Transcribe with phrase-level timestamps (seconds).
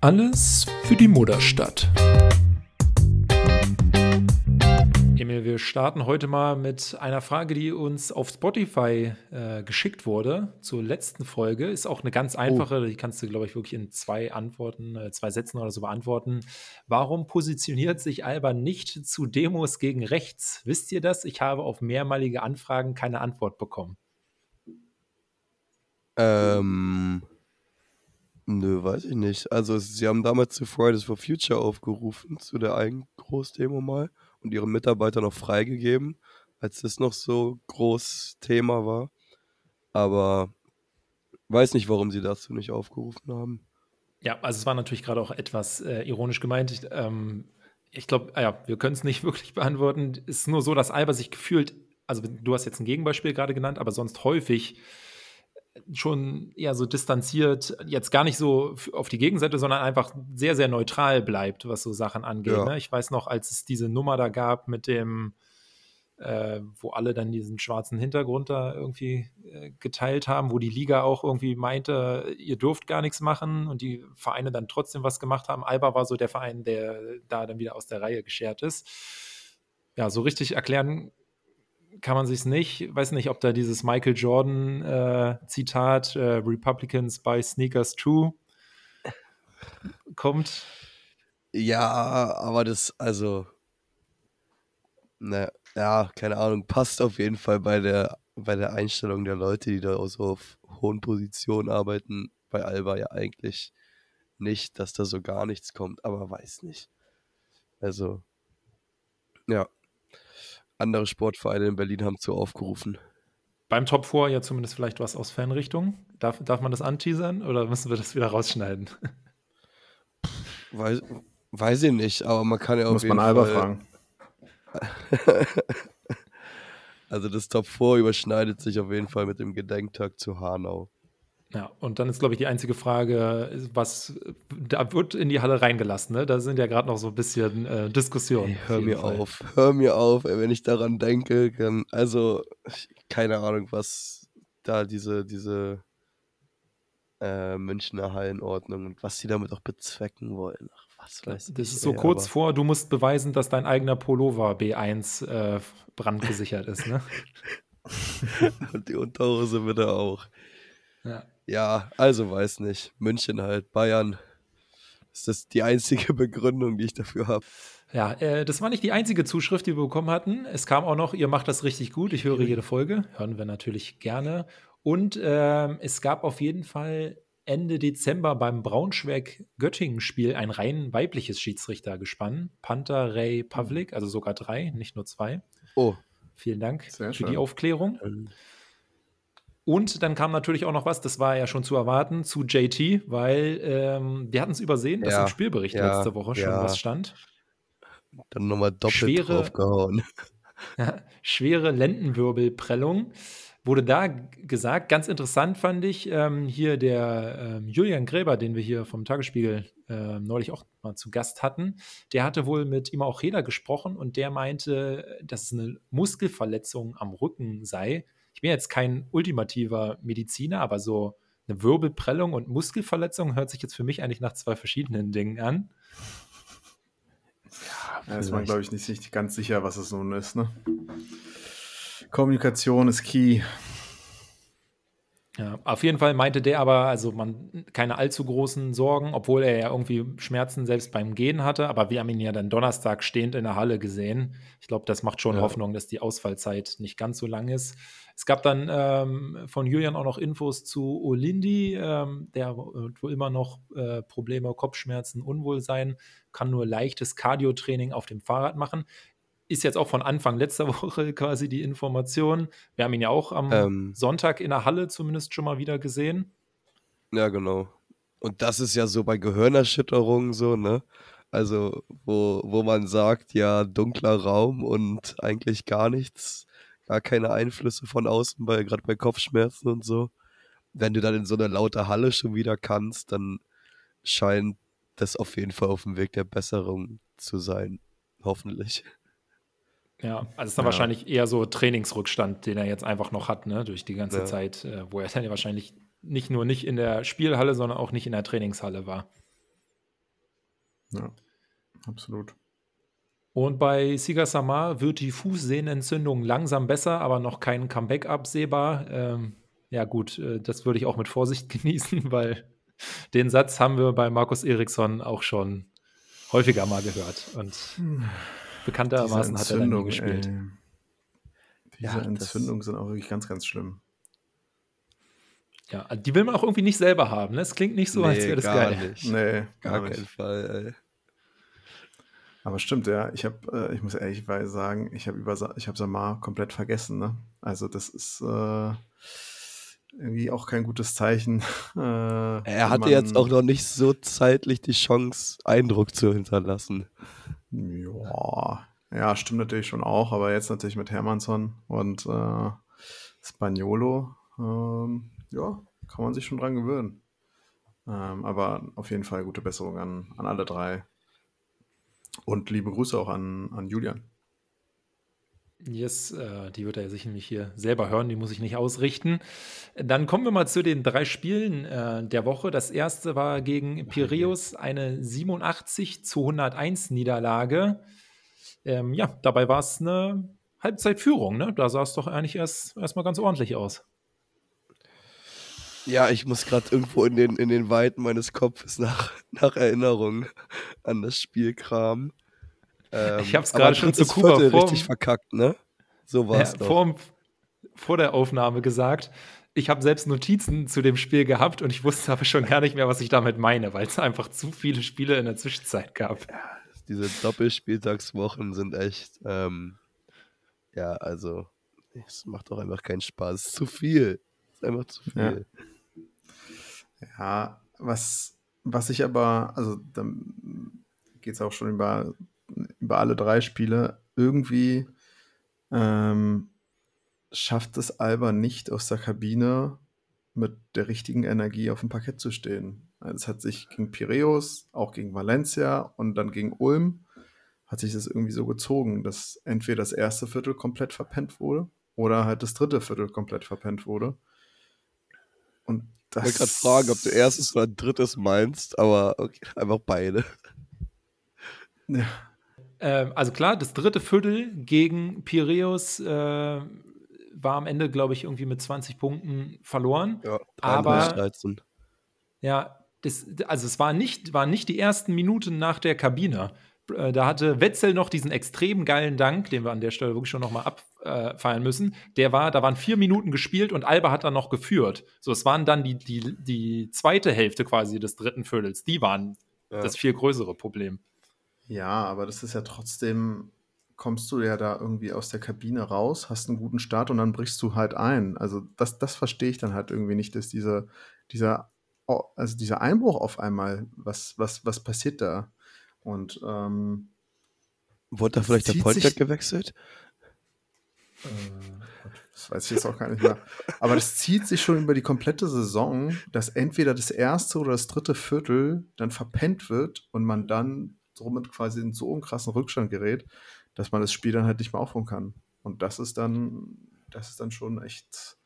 [0.00, 1.88] Alles für die Mutterstadt.
[5.16, 10.52] Emil, wir starten heute mal mit einer Frage, die uns auf Spotify äh, geschickt wurde
[10.60, 11.68] zur letzten Folge.
[11.68, 12.84] Ist auch eine ganz einfache, oh.
[12.84, 16.40] die kannst du, glaube ich, wirklich in zwei Antworten, äh, zwei Sätzen oder so beantworten.
[16.88, 20.62] Warum positioniert sich Alba nicht zu Demos gegen rechts?
[20.64, 21.24] Wisst ihr das?
[21.24, 23.96] Ich habe auf mehrmalige Anfragen keine Antwort bekommen.
[26.16, 27.22] Ähm,
[28.46, 29.50] Nö, weiß ich nicht.
[29.50, 34.10] Also, sie haben damals zu Fridays for Future aufgerufen, zu der einen Großdemo mal
[34.40, 36.18] und ihre Mitarbeiter noch freigegeben,
[36.60, 39.10] als das noch so groß Thema war.
[39.92, 40.52] Aber
[41.48, 43.66] weiß nicht, warum sie dazu nicht aufgerufen haben.
[44.20, 46.70] Ja, also es war natürlich gerade auch etwas äh, ironisch gemeint.
[46.70, 47.48] Ich, ähm,
[47.90, 50.12] ich glaube, ah ja, wir können es nicht wirklich beantworten.
[50.26, 51.74] Es ist nur so, dass Alba sich gefühlt,
[52.06, 54.78] also du hast jetzt ein Gegenbeispiel gerade genannt, aber sonst häufig
[55.92, 60.68] schon eher so distanziert, jetzt gar nicht so auf die Gegenseite, sondern einfach sehr, sehr
[60.68, 62.52] neutral bleibt, was so Sachen angeht.
[62.54, 62.64] Ja.
[62.64, 62.76] Ne?
[62.76, 65.34] Ich weiß noch, als es diese Nummer da gab mit dem,
[66.18, 71.02] äh, wo alle dann diesen schwarzen Hintergrund da irgendwie äh, geteilt haben, wo die Liga
[71.02, 75.48] auch irgendwie meinte, ihr dürft gar nichts machen und die Vereine dann trotzdem was gemacht
[75.48, 75.64] haben.
[75.64, 78.88] Alba war so der Verein, der da dann wieder aus der Reihe geschert ist.
[79.96, 81.10] Ja, so richtig erklären
[82.00, 82.94] kann man sich nicht.
[82.94, 88.34] Weiß nicht, ob da dieses Michael Jordan äh, Zitat äh, Republicans buy sneakers too
[90.16, 90.66] kommt.
[91.52, 93.46] Ja, aber das, also,
[95.18, 99.70] ne, ja, keine Ahnung, passt auf jeden Fall bei der, bei der Einstellung der Leute,
[99.70, 103.72] die da so auf hohen Positionen arbeiten, bei Alba ja eigentlich
[104.38, 106.90] nicht, dass da so gar nichts kommt, aber weiß nicht.
[107.80, 108.22] Also,
[109.46, 109.68] ja,
[110.78, 112.98] andere Sportvereine in Berlin haben zu aufgerufen.
[113.68, 116.04] Beim Top 4 ja zumindest vielleicht was aus Fanrichtung.
[116.18, 118.90] Darf, darf man das anteasern oder müssen wir das wieder rausschneiden?
[120.72, 121.02] Weiß,
[121.52, 122.92] weiß ich nicht, aber man kann ja auch.
[122.92, 123.86] Muss man Alba fragen.
[127.08, 130.90] also das Top 4 überschneidet sich auf jeden Fall mit dem Gedenktag zu Hanau.
[131.52, 134.18] Ja, und dann ist, glaube ich, die einzige Frage, was
[134.74, 136.26] da wird in die Halle reingelassen, ne?
[136.26, 138.48] Da sind ja gerade noch so ein bisschen äh, Diskussionen.
[138.48, 139.16] Hey, hör mir Fall.
[139.20, 142.42] auf, hör mir auf, ey, wenn ich daran denke, kann, also
[143.08, 144.28] keine Ahnung, was
[144.64, 145.84] da diese, diese
[147.20, 150.68] äh, Münchner Hallenordnung und was sie damit auch bezwecken wollen.
[150.74, 151.74] Ach, was weiß das ich.
[151.74, 155.60] ist so ey, kurz vor, du musst beweisen, dass dein eigener Pullover B1 äh,
[155.94, 157.00] brandgesichert ist, ne?
[158.72, 160.26] und die Unterhose bitte auch.
[161.04, 161.22] Ja.
[161.46, 162.92] Ja, also weiß nicht.
[162.98, 164.18] München halt, Bayern.
[165.14, 167.44] Ist das die einzige Begründung, die ich dafür habe?
[167.92, 170.44] Ja, äh, das war nicht die einzige Zuschrift, die wir bekommen hatten.
[170.46, 172.12] Es kam auch noch, ihr macht das richtig gut.
[172.12, 173.04] Ich höre jede Folge.
[173.16, 174.46] Hören wir natürlich gerne.
[174.82, 182.50] Und äh, es gab auf jeden Fall Ende Dezember beim Braunschweig-Göttingen-Spiel ein rein weibliches Schiedsrichtergespann.
[182.60, 185.42] Panther Ray Pavlik, also sogar drei, nicht nur zwei.
[185.76, 185.94] Oh.
[186.34, 187.30] Vielen Dank Sehr für schön.
[187.30, 188.00] die Aufklärung.
[188.02, 188.28] Ähm.
[189.64, 193.02] Und dann kam natürlich auch noch was, das war ja schon zu erwarten, zu JT,
[193.06, 196.62] weil ähm, wir hatten es übersehen, dass ja, im Spielbericht ja, letzte Woche schon ja.
[196.62, 197.14] was stand.
[198.30, 200.02] Dann nochmal doppelt schwere, draufgehauen.
[201.22, 203.12] Schwere Lendenwirbelprellung
[203.64, 204.90] wurde da gesagt.
[204.90, 209.70] Ganz interessant fand ich ähm, hier der ähm, Julian Gräber, den wir hier vom Tagesspiegel
[209.88, 211.76] äh, neulich auch mal zu Gast hatten.
[212.12, 216.96] Der hatte wohl mit ihm auch Reda gesprochen und der meinte, dass es eine Muskelverletzung
[216.98, 218.04] am Rücken sei
[218.44, 221.16] bin jetzt kein ultimativer Mediziner, aber so
[221.48, 225.70] eine Wirbelprellung und Muskelverletzung hört sich jetzt für mich eigentlich nach zwei verschiedenen Dingen an.
[227.50, 230.36] Ja, da ist man, glaube ich, nicht ganz sicher, was es nun ist.
[230.36, 230.50] Ne?
[232.10, 233.40] Kommunikation ist key.
[235.38, 239.58] Ja, auf jeden Fall meinte der aber, also man keine allzu großen Sorgen, obwohl er
[239.58, 243.34] ja irgendwie Schmerzen selbst beim Gehen hatte, aber wir haben ihn ja dann Donnerstag stehend
[243.34, 244.34] in der Halle gesehen.
[244.60, 245.40] Ich glaube, das macht schon ja.
[245.40, 247.76] Hoffnung, dass die Ausfallzeit nicht ganz so lang ist.
[248.16, 253.28] Es gab dann ähm, von Julian auch noch Infos zu Olindi, ähm, der wohl immer
[253.28, 255.96] noch äh, Probleme, Kopfschmerzen, Unwohlsein,
[256.32, 258.84] kann nur leichtes Cardio-Training auf dem Fahrrad machen.
[259.48, 262.48] Ist jetzt auch von Anfang letzter Woche quasi die Information.
[262.76, 265.78] Wir haben ihn ja auch am ähm, Sonntag in der Halle zumindest schon mal wieder
[265.80, 266.32] gesehen.
[267.12, 267.68] Ja, genau.
[268.20, 270.82] Und das ist ja so bei Gehirnerschütterungen so, ne?
[271.30, 276.46] Also, wo, wo man sagt, ja, dunkler Raum und eigentlich gar nichts
[276.86, 280.10] gar keine Einflüsse von außen, bei, gerade bei Kopfschmerzen und so.
[280.72, 283.38] Wenn du dann in so einer laute Halle schon wieder kannst, dann
[284.02, 284.56] scheint
[284.96, 287.80] das auf jeden Fall auf dem Weg der Besserung zu sein.
[288.22, 288.84] Hoffentlich.
[290.00, 290.66] Ja, also es ist dann ja.
[290.66, 294.24] wahrscheinlich eher so Trainingsrückstand, den er jetzt einfach noch hat, ne, durch die ganze ja.
[294.24, 297.92] Zeit, äh, wo er dann ja wahrscheinlich nicht nur nicht in der Spielhalle, sondern auch
[297.92, 299.10] nicht in der Trainingshalle war.
[300.90, 301.10] Ja,
[301.86, 302.34] absolut.
[303.34, 308.88] Und bei Siga Samar wird die Fußsehnenentzündung langsam besser, aber noch kein Comeback absehbar.
[308.88, 309.34] Ähm,
[309.70, 312.48] ja, gut, äh, das würde ich auch mit Vorsicht genießen, weil
[313.12, 315.66] den Satz haben wir bei Markus Eriksson auch schon
[316.32, 317.30] häufiger mal gehört.
[317.34, 317.80] Und
[318.66, 320.26] bekanntermaßen hat er dann nie gespielt.
[320.26, 320.40] Ey.
[321.80, 323.80] Diese ja, Entzündungen sind auch wirklich ganz, ganz schlimm.
[325.70, 327.34] Ja, die will man auch irgendwie nicht selber haben.
[327.34, 327.40] Ne?
[327.40, 328.90] Es klingt nicht so, nee, als wäre das geil.
[328.90, 329.10] Nicht.
[329.10, 330.66] Nee, gar, gar keinen Fall.
[330.66, 330.83] Ey.
[332.44, 333.10] Aber stimmt, ja.
[333.14, 336.98] Ich habe, äh, ich muss ehrlich sagen, ich habe über, ich habe Samar komplett vergessen.
[336.98, 337.16] Ne?
[337.40, 338.72] Also das ist äh,
[339.98, 341.42] irgendwie auch kein gutes Zeichen.
[341.76, 341.80] Äh,
[342.44, 346.86] er hatte jetzt auch noch nicht so zeitlich die Chance, Eindruck zu hinterlassen.
[347.50, 350.12] Ja, ja, stimmt natürlich schon auch.
[350.12, 352.50] Aber jetzt natürlich mit Hermannsson und äh,
[353.22, 357.02] Spagnolo, ähm, ja, kann man sich schon dran gewöhnen.
[357.88, 360.84] Ähm, aber auf jeden Fall gute Besserung an, an alle drei.
[362.24, 364.04] Und liebe Grüße auch an, an Julian.
[365.66, 369.20] Yes, äh, die wird er sich nämlich hier selber hören, die muss ich nicht ausrichten.
[369.76, 372.50] Dann kommen wir mal zu den drei Spielen äh, der Woche.
[372.50, 377.80] Das erste war gegen Piräus eine 87 zu 101 Niederlage.
[378.64, 381.52] Ähm, ja, dabei war es eine Halbzeitführung, ne?
[381.54, 383.84] Da sah es doch eigentlich erst erstmal ganz ordentlich aus.
[385.86, 390.26] Ja, ich muss gerade irgendwo in den, in den Weiten meines Kopfes nach, nach Erinnerungen
[390.82, 392.12] an das Spiel kramen.
[392.92, 395.56] Ähm, ich habe es gerade schon zu Kuba vor, richtig verkackt, ne?
[396.06, 396.94] So war es ja, vor,
[397.74, 399.10] vor der Aufnahme gesagt.
[399.54, 402.74] Ich habe selbst Notizen zu dem Spiel gehabt und ich wusste aber schon gar nicht
[402.74, 406.28] mehr, was ich damit meine, weil es einfach zu viele Spiele in der Zwischenzeit gab.
[406.30, 406.40] Ja,
[406.88, 409.78] diese Doppelspieltagswochen sind echt, ähm,
[410.74, 411.46] ja, also,
[412.06, 413.40] es macht doch einfach keinen Spaß.
[413.40, 414.20] Es ist zu viel.
[414.50, 415.46] Es ist einfach zu viel.
[415.46, 415.64] Ja.
[417.18, 420.84] Ja, was, was ich aber, also dann
[421.20, 422.12] geht es auch schon über,
[422.80, 424.86] über alle drei Spiele, irgendwie
[425.70, 426.50] ähm,
[427.32, 429.78] schafft es Alba nicht aus der Kabine
[430.34, 432.88] mit der richtigen Energie auf dem Parkett zu stehen.
[433.00, 437.04] Also es hat sich gegen Piräus, auch gegen Valencia und dann gegen Ulm
[437.66, 442.24] hat sich das irgendwie so gezogen, dass entweder das erste Viertel komplett verpennt wurde oder
[442.24, 444.16] halt das dritte Viertel komplett verpennt wurde.
[445.64, 445.84] Und
[446.16, 450.24] ich wollte gerade fragen, ob du erstes oder drittes meinst, aber okay, einfach beide.
[451.88, 452.06] Ja.
[452.80, 458.46] Ähm, also klar, das dritte Viertel gegen Piräus äh, war am Ende, glaube ich, irgendwie
[458.46, 460.20] mit 20 Punkten verloren.
[460.24, 461.60] Ja, aber 13.
[462.40, 466.52] Ja, das, also es war nicht, waren nicht die ersten Minuten nach der Kabine.
[466.92, 470.30] Äh, da hatte Wetzel noch diesen extrem geilen Dank, den wir an der Stelle wirklich
[470.30, 471.94] schon nochmal abfeiern müssen.
[472.16, 475.04] Der war, da waren vier Minuten gespielt und Alba hat dann noch geführt.
[475.20, 478.84] So, es waren dann die, die, die zweite Hälfte quasi des dritten Viertels.
[478.84, 479.36] Die waren
[479.70, 479.80] ja.
[479.80, 480.98] das viel größere Problem.
[481.66, 483.50] Ja, aber das ist ja trotzdem,
[483.96, 487.32] kommst du ja da irgendwie aus der Kabine raus, hast einen guten Start und dann
[487.32, 488.36] brichst du halt ein.
[488.36, 490.88] Also das, das verstehe ich dann halt irgendwie nicht, dass diese,
[491.30, 491.70] dieser,
[492.06, 495.50] also dieser Einbruch auf einmal, was, was, was passiert da?
[496.04, 497.08] Und ähm,
[498.10, 499.74] wurde da vielleicht der Pointback gewechselt?
[501.24, 501.28] Äh,
[502.32, 503.38] das weiß ich jetzt auch gar nicht mehr.
[503.80, 507.86] Aber das zieht sich schon über die komplette Saison, dass entweder das erste oder das
[507.86, 512.90] dritte Viertel dann verpennt wird und man dann somit quasi in so einen krassen Rückstand
[512.90, 513.24] gerät,
[513.74, 515.34] dass man das Spiel dann halt nicht mehr aufholen kann.
[515.62, 516.76] Und das ist dann,
[517.08, 518.36] das ist dann schon echt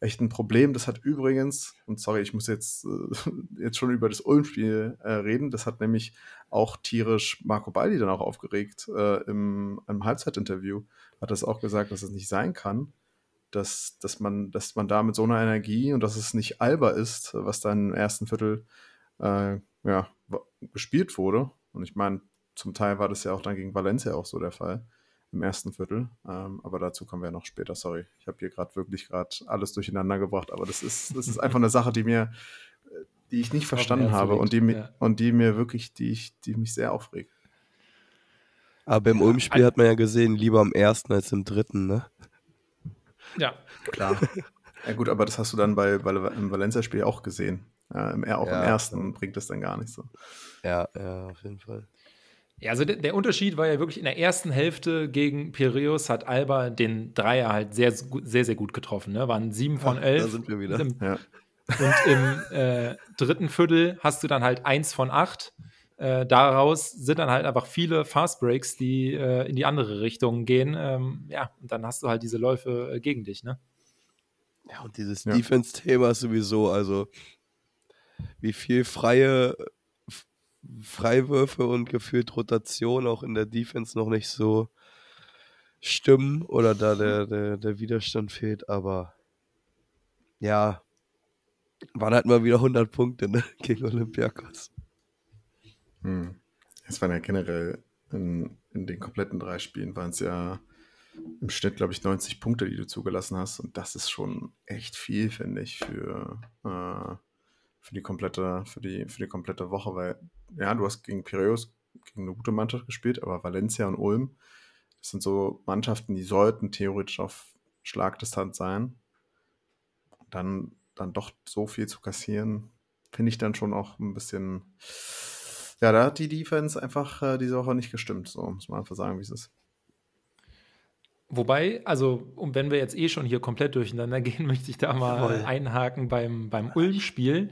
[0.00, 0.72] echt ein Problem.
[0.72, 3.30] Das hat übrigens, und sorry, ich muss jetzt, äh,
[3.62, 6.14] jetzt schon über das Ulm-Spiel äh, reden, das hat nämlich
[6.50, 10.82] auch tierisch Marco Baldi dann auch aufgeregt äh, im, im Halbzeitinterview.
[11.20, 12.92] Hat das auch gesagt, dass es nicht sein kann,
[13.50, 16.94] dass, dass, man, dass man da mit so einer Energie und dass es nicht alber
[16.94, 18.64] ist, was da im ersten Viertel
[19.18, 20.08] äh, ja,
[20.72, 21.50] gespielt wurde.
[21.72, 22.20] Und ich meine,
[22.54, 24.86] zum Teil war das ja auch dann gegen Valencia auch so der Fall
[25.36, 26.08] im ersten Viertel.
[26.28, 27.74] Ähm, aber dazu kommen wir noch später.
[27.74, 30.52] Sorry, ich habe hier gerade wirklich gerade alles durcheinander gebracht.
[30.52, 32.32] Aber das ist, das ist einfach eine Sache, die mir,
[33.30, 34.90] die ich nicht verstanden habe und die, ja.
[34.98, 37.32] und die mir wirklich, die, ich, die mich sehr aufregt.
[38.86, 42.06] Aber im Ulm-Spiel hat man ja gesehen, lieber am ersten als im dritten, ne?
[43.36, 43.54] Ja,
[43.90, 44.16] klar.
[44.86, 47.66] ja gut, aber das hast du dann bei, bei im Valencia-Spiel auch gesehen.
[47.92, 50.04] Ja, im, auch ja, im ersten bringt das dann gar nicht so.
[50.62, 51.86] Ja, ja, auf jeden Fall.
[52.58, 56.26] Ja, also der, der, Unterschied war ja wirklich in der ersten Hälfte gegen Piraeus hat
[56.26, 59.12] Alba den Dreier halt sehr, sehr, sehr gut getroffen.
[59.12, 59.28] Ne?
[59.28, 60.22] Waren sieben von elf.
[60.22, 60.80] Da sind wir wieder.
[60.80, 61.18] Im, ja.
[61.68, 65.52] Und im äh, dritten Viertel hast du dann halt eins von acht.
[65.98, 70.46] Äh, daraus sind dann halt einfach viele Fast Breaks, die äh, in die andere Richtung
[70.46, 70.74] gehen.
[70.78, 73.58] Ähm, ja, und dann hast du halt diese Läufe äh, gegen dich, ne?
[74.70, 75.34] Ja, und dieses Ja.
[75.34, 77.08] Defense-Thema ist sowieso, also
[78.40, 79.56] wie viel freie
[80.82, 84.68] Freiwürfe und gefühlt Rotation auch in der Defense noch nicht so
[85.80, 89.14] stimmen oder da der, der, der Widerstand fehlt, aber
[90.38, 90.82] ja,
[91.94, 93.44] waren halt mal wieder 100 Punkte ne?
[93.58, 94.72] gegen Olympiakos.
[96.02, 96.36] Hm.
[96.86, 97.82] Es waren ja generell
[98.12, 100.60] in, in den kompletten drei Spielen waren es ja
[101.40, 103.60] im Schnitt, glaube ich, 90 Punkte, die du zugelassen hast.
[103.60, 107.16] Und das ist schon echt viel, finde ich, für, äh,
[107.86, 110.18] für die komplette, für die, für die komplette Woche, weil
[110.56, 111.72] ja, du hast gegen Piraeus
[112.04, 114.34] gegen eine gute Mannschaft gespielt, aber Valencia und Ulm,
[114.98, 117.46] das sind so Mannschaften, die sollten theoretisch auf
[117.84, 118.96] Schlagdistanz sein.
[120.18, 122.70] Und dann, dann doch so viel zu kassieren,
[123.12, 124.62] finde ich dann schon auch ein bisschen.
[125.80, 128.26] Ja, da hat die Defense einfach äh, diese Woche nicht gestimmt.
[128.28, 129.52] So muss man einfach sagen, wie es ist.
[131.28, 134.92] Wobei, also, um, wenn wir jetzt eh schon hier komplett durcheinander gehen, möchte ich da
[134.92, 135.44] mal Jawohl.
[135.44, 137.50] einhaken beim, beim Ulm-Spiel,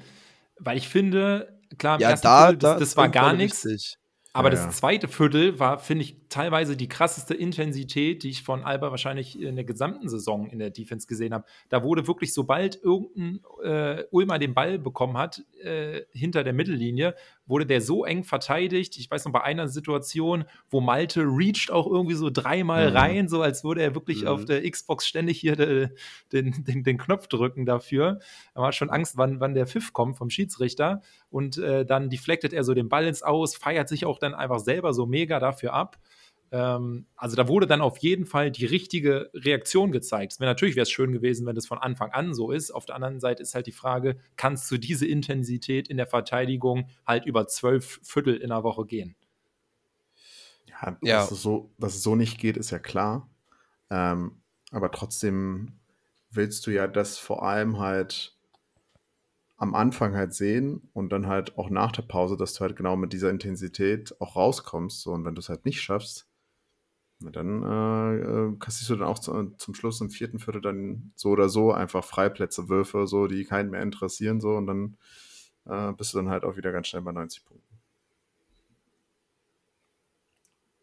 [0.65, 3.97] weil ich finde, klar, im Ja, ersten da, Viertel, das, da das war gar nichts.
[4.33, 8.65] Aber Ja, das zweite Viertel war, finde ich, teilweise die krasseste Intensität, die ich von
[8.65, 11.45] Alba wahrscheinlich in der gesamten Saison in der Defense gesehen habe.
[11.69, 17.15] Da wurde wirklich, sobald irgendein äh, Ulmer den Ball bekommen hat, äh, hinter der Mittellinie,
[17.47, 18.97] wurde der so eng verteidigt.
[18.97, 22.97] Ich weiß noch, bei einer Situation, wo Malte reached auch irgendwie so dreimal Mhm.
[22.97, 24.29] rein, so als würde er wirklich Mhm.
[24.29, 25.89] auf der Xbox ständig hier de,
[26.33, 28.19] den, den, den Knopf drücken dafür.
[28.55, 31.01] Da war schon Angst, wann, wann der Pfiff kommt vom Schiedsrichter.
[31.31, 34.59] Und äh, dann deflectet er so den Ball ins Aus, feiert sich auch dann einfach
[34.59, 35.99] selber so mega dafür ab.
[36.55, 40.39] Ähm, also da wurde dann auf jeden Fall die richtige Reaktion gezeigt.
[40.39, 42.71] Wär, natürlich wäre es schön gewesen, wenn das von Anfang an so ist.
[42.71, 46.89] Auf der anderen Seite ist halt die Frage, kannst du diese Intensität in der Verteidigung
[47.05, 49.17] halt über zwölf Viertel in der Woche gehen?
[50.69, 51.17] Ja, Ja.
[51.23, 53.29] Dass, es so, dass es so nicht geht, ist ja klar.
[53.91, 55.73] Ähm, aber trotzdem
[56.31, 58.39] willst du ja das vor allem halt
[59.57, 62.95] am Anfang halt sehen und dann halt auch nach der Pause, dass du halt genau
[62.95, 65.01] mit dieser Intensität auch rauskommst.
[65.01, 66.29] So, und wenn du es halt nicht schaffst,
[67.21, 71.13] na dann äh, äh, kassierst du dann auch zu, zum Schluss im vierten Viertel dann
[71.15, 74.97] so oder so einfach Freiplätze, Würfe, so, die keinen mehr interessieren, so und dann
[75.67, 77.64] äh, bist du dann halt auch wieder ganz schnell bei 90 Punkten.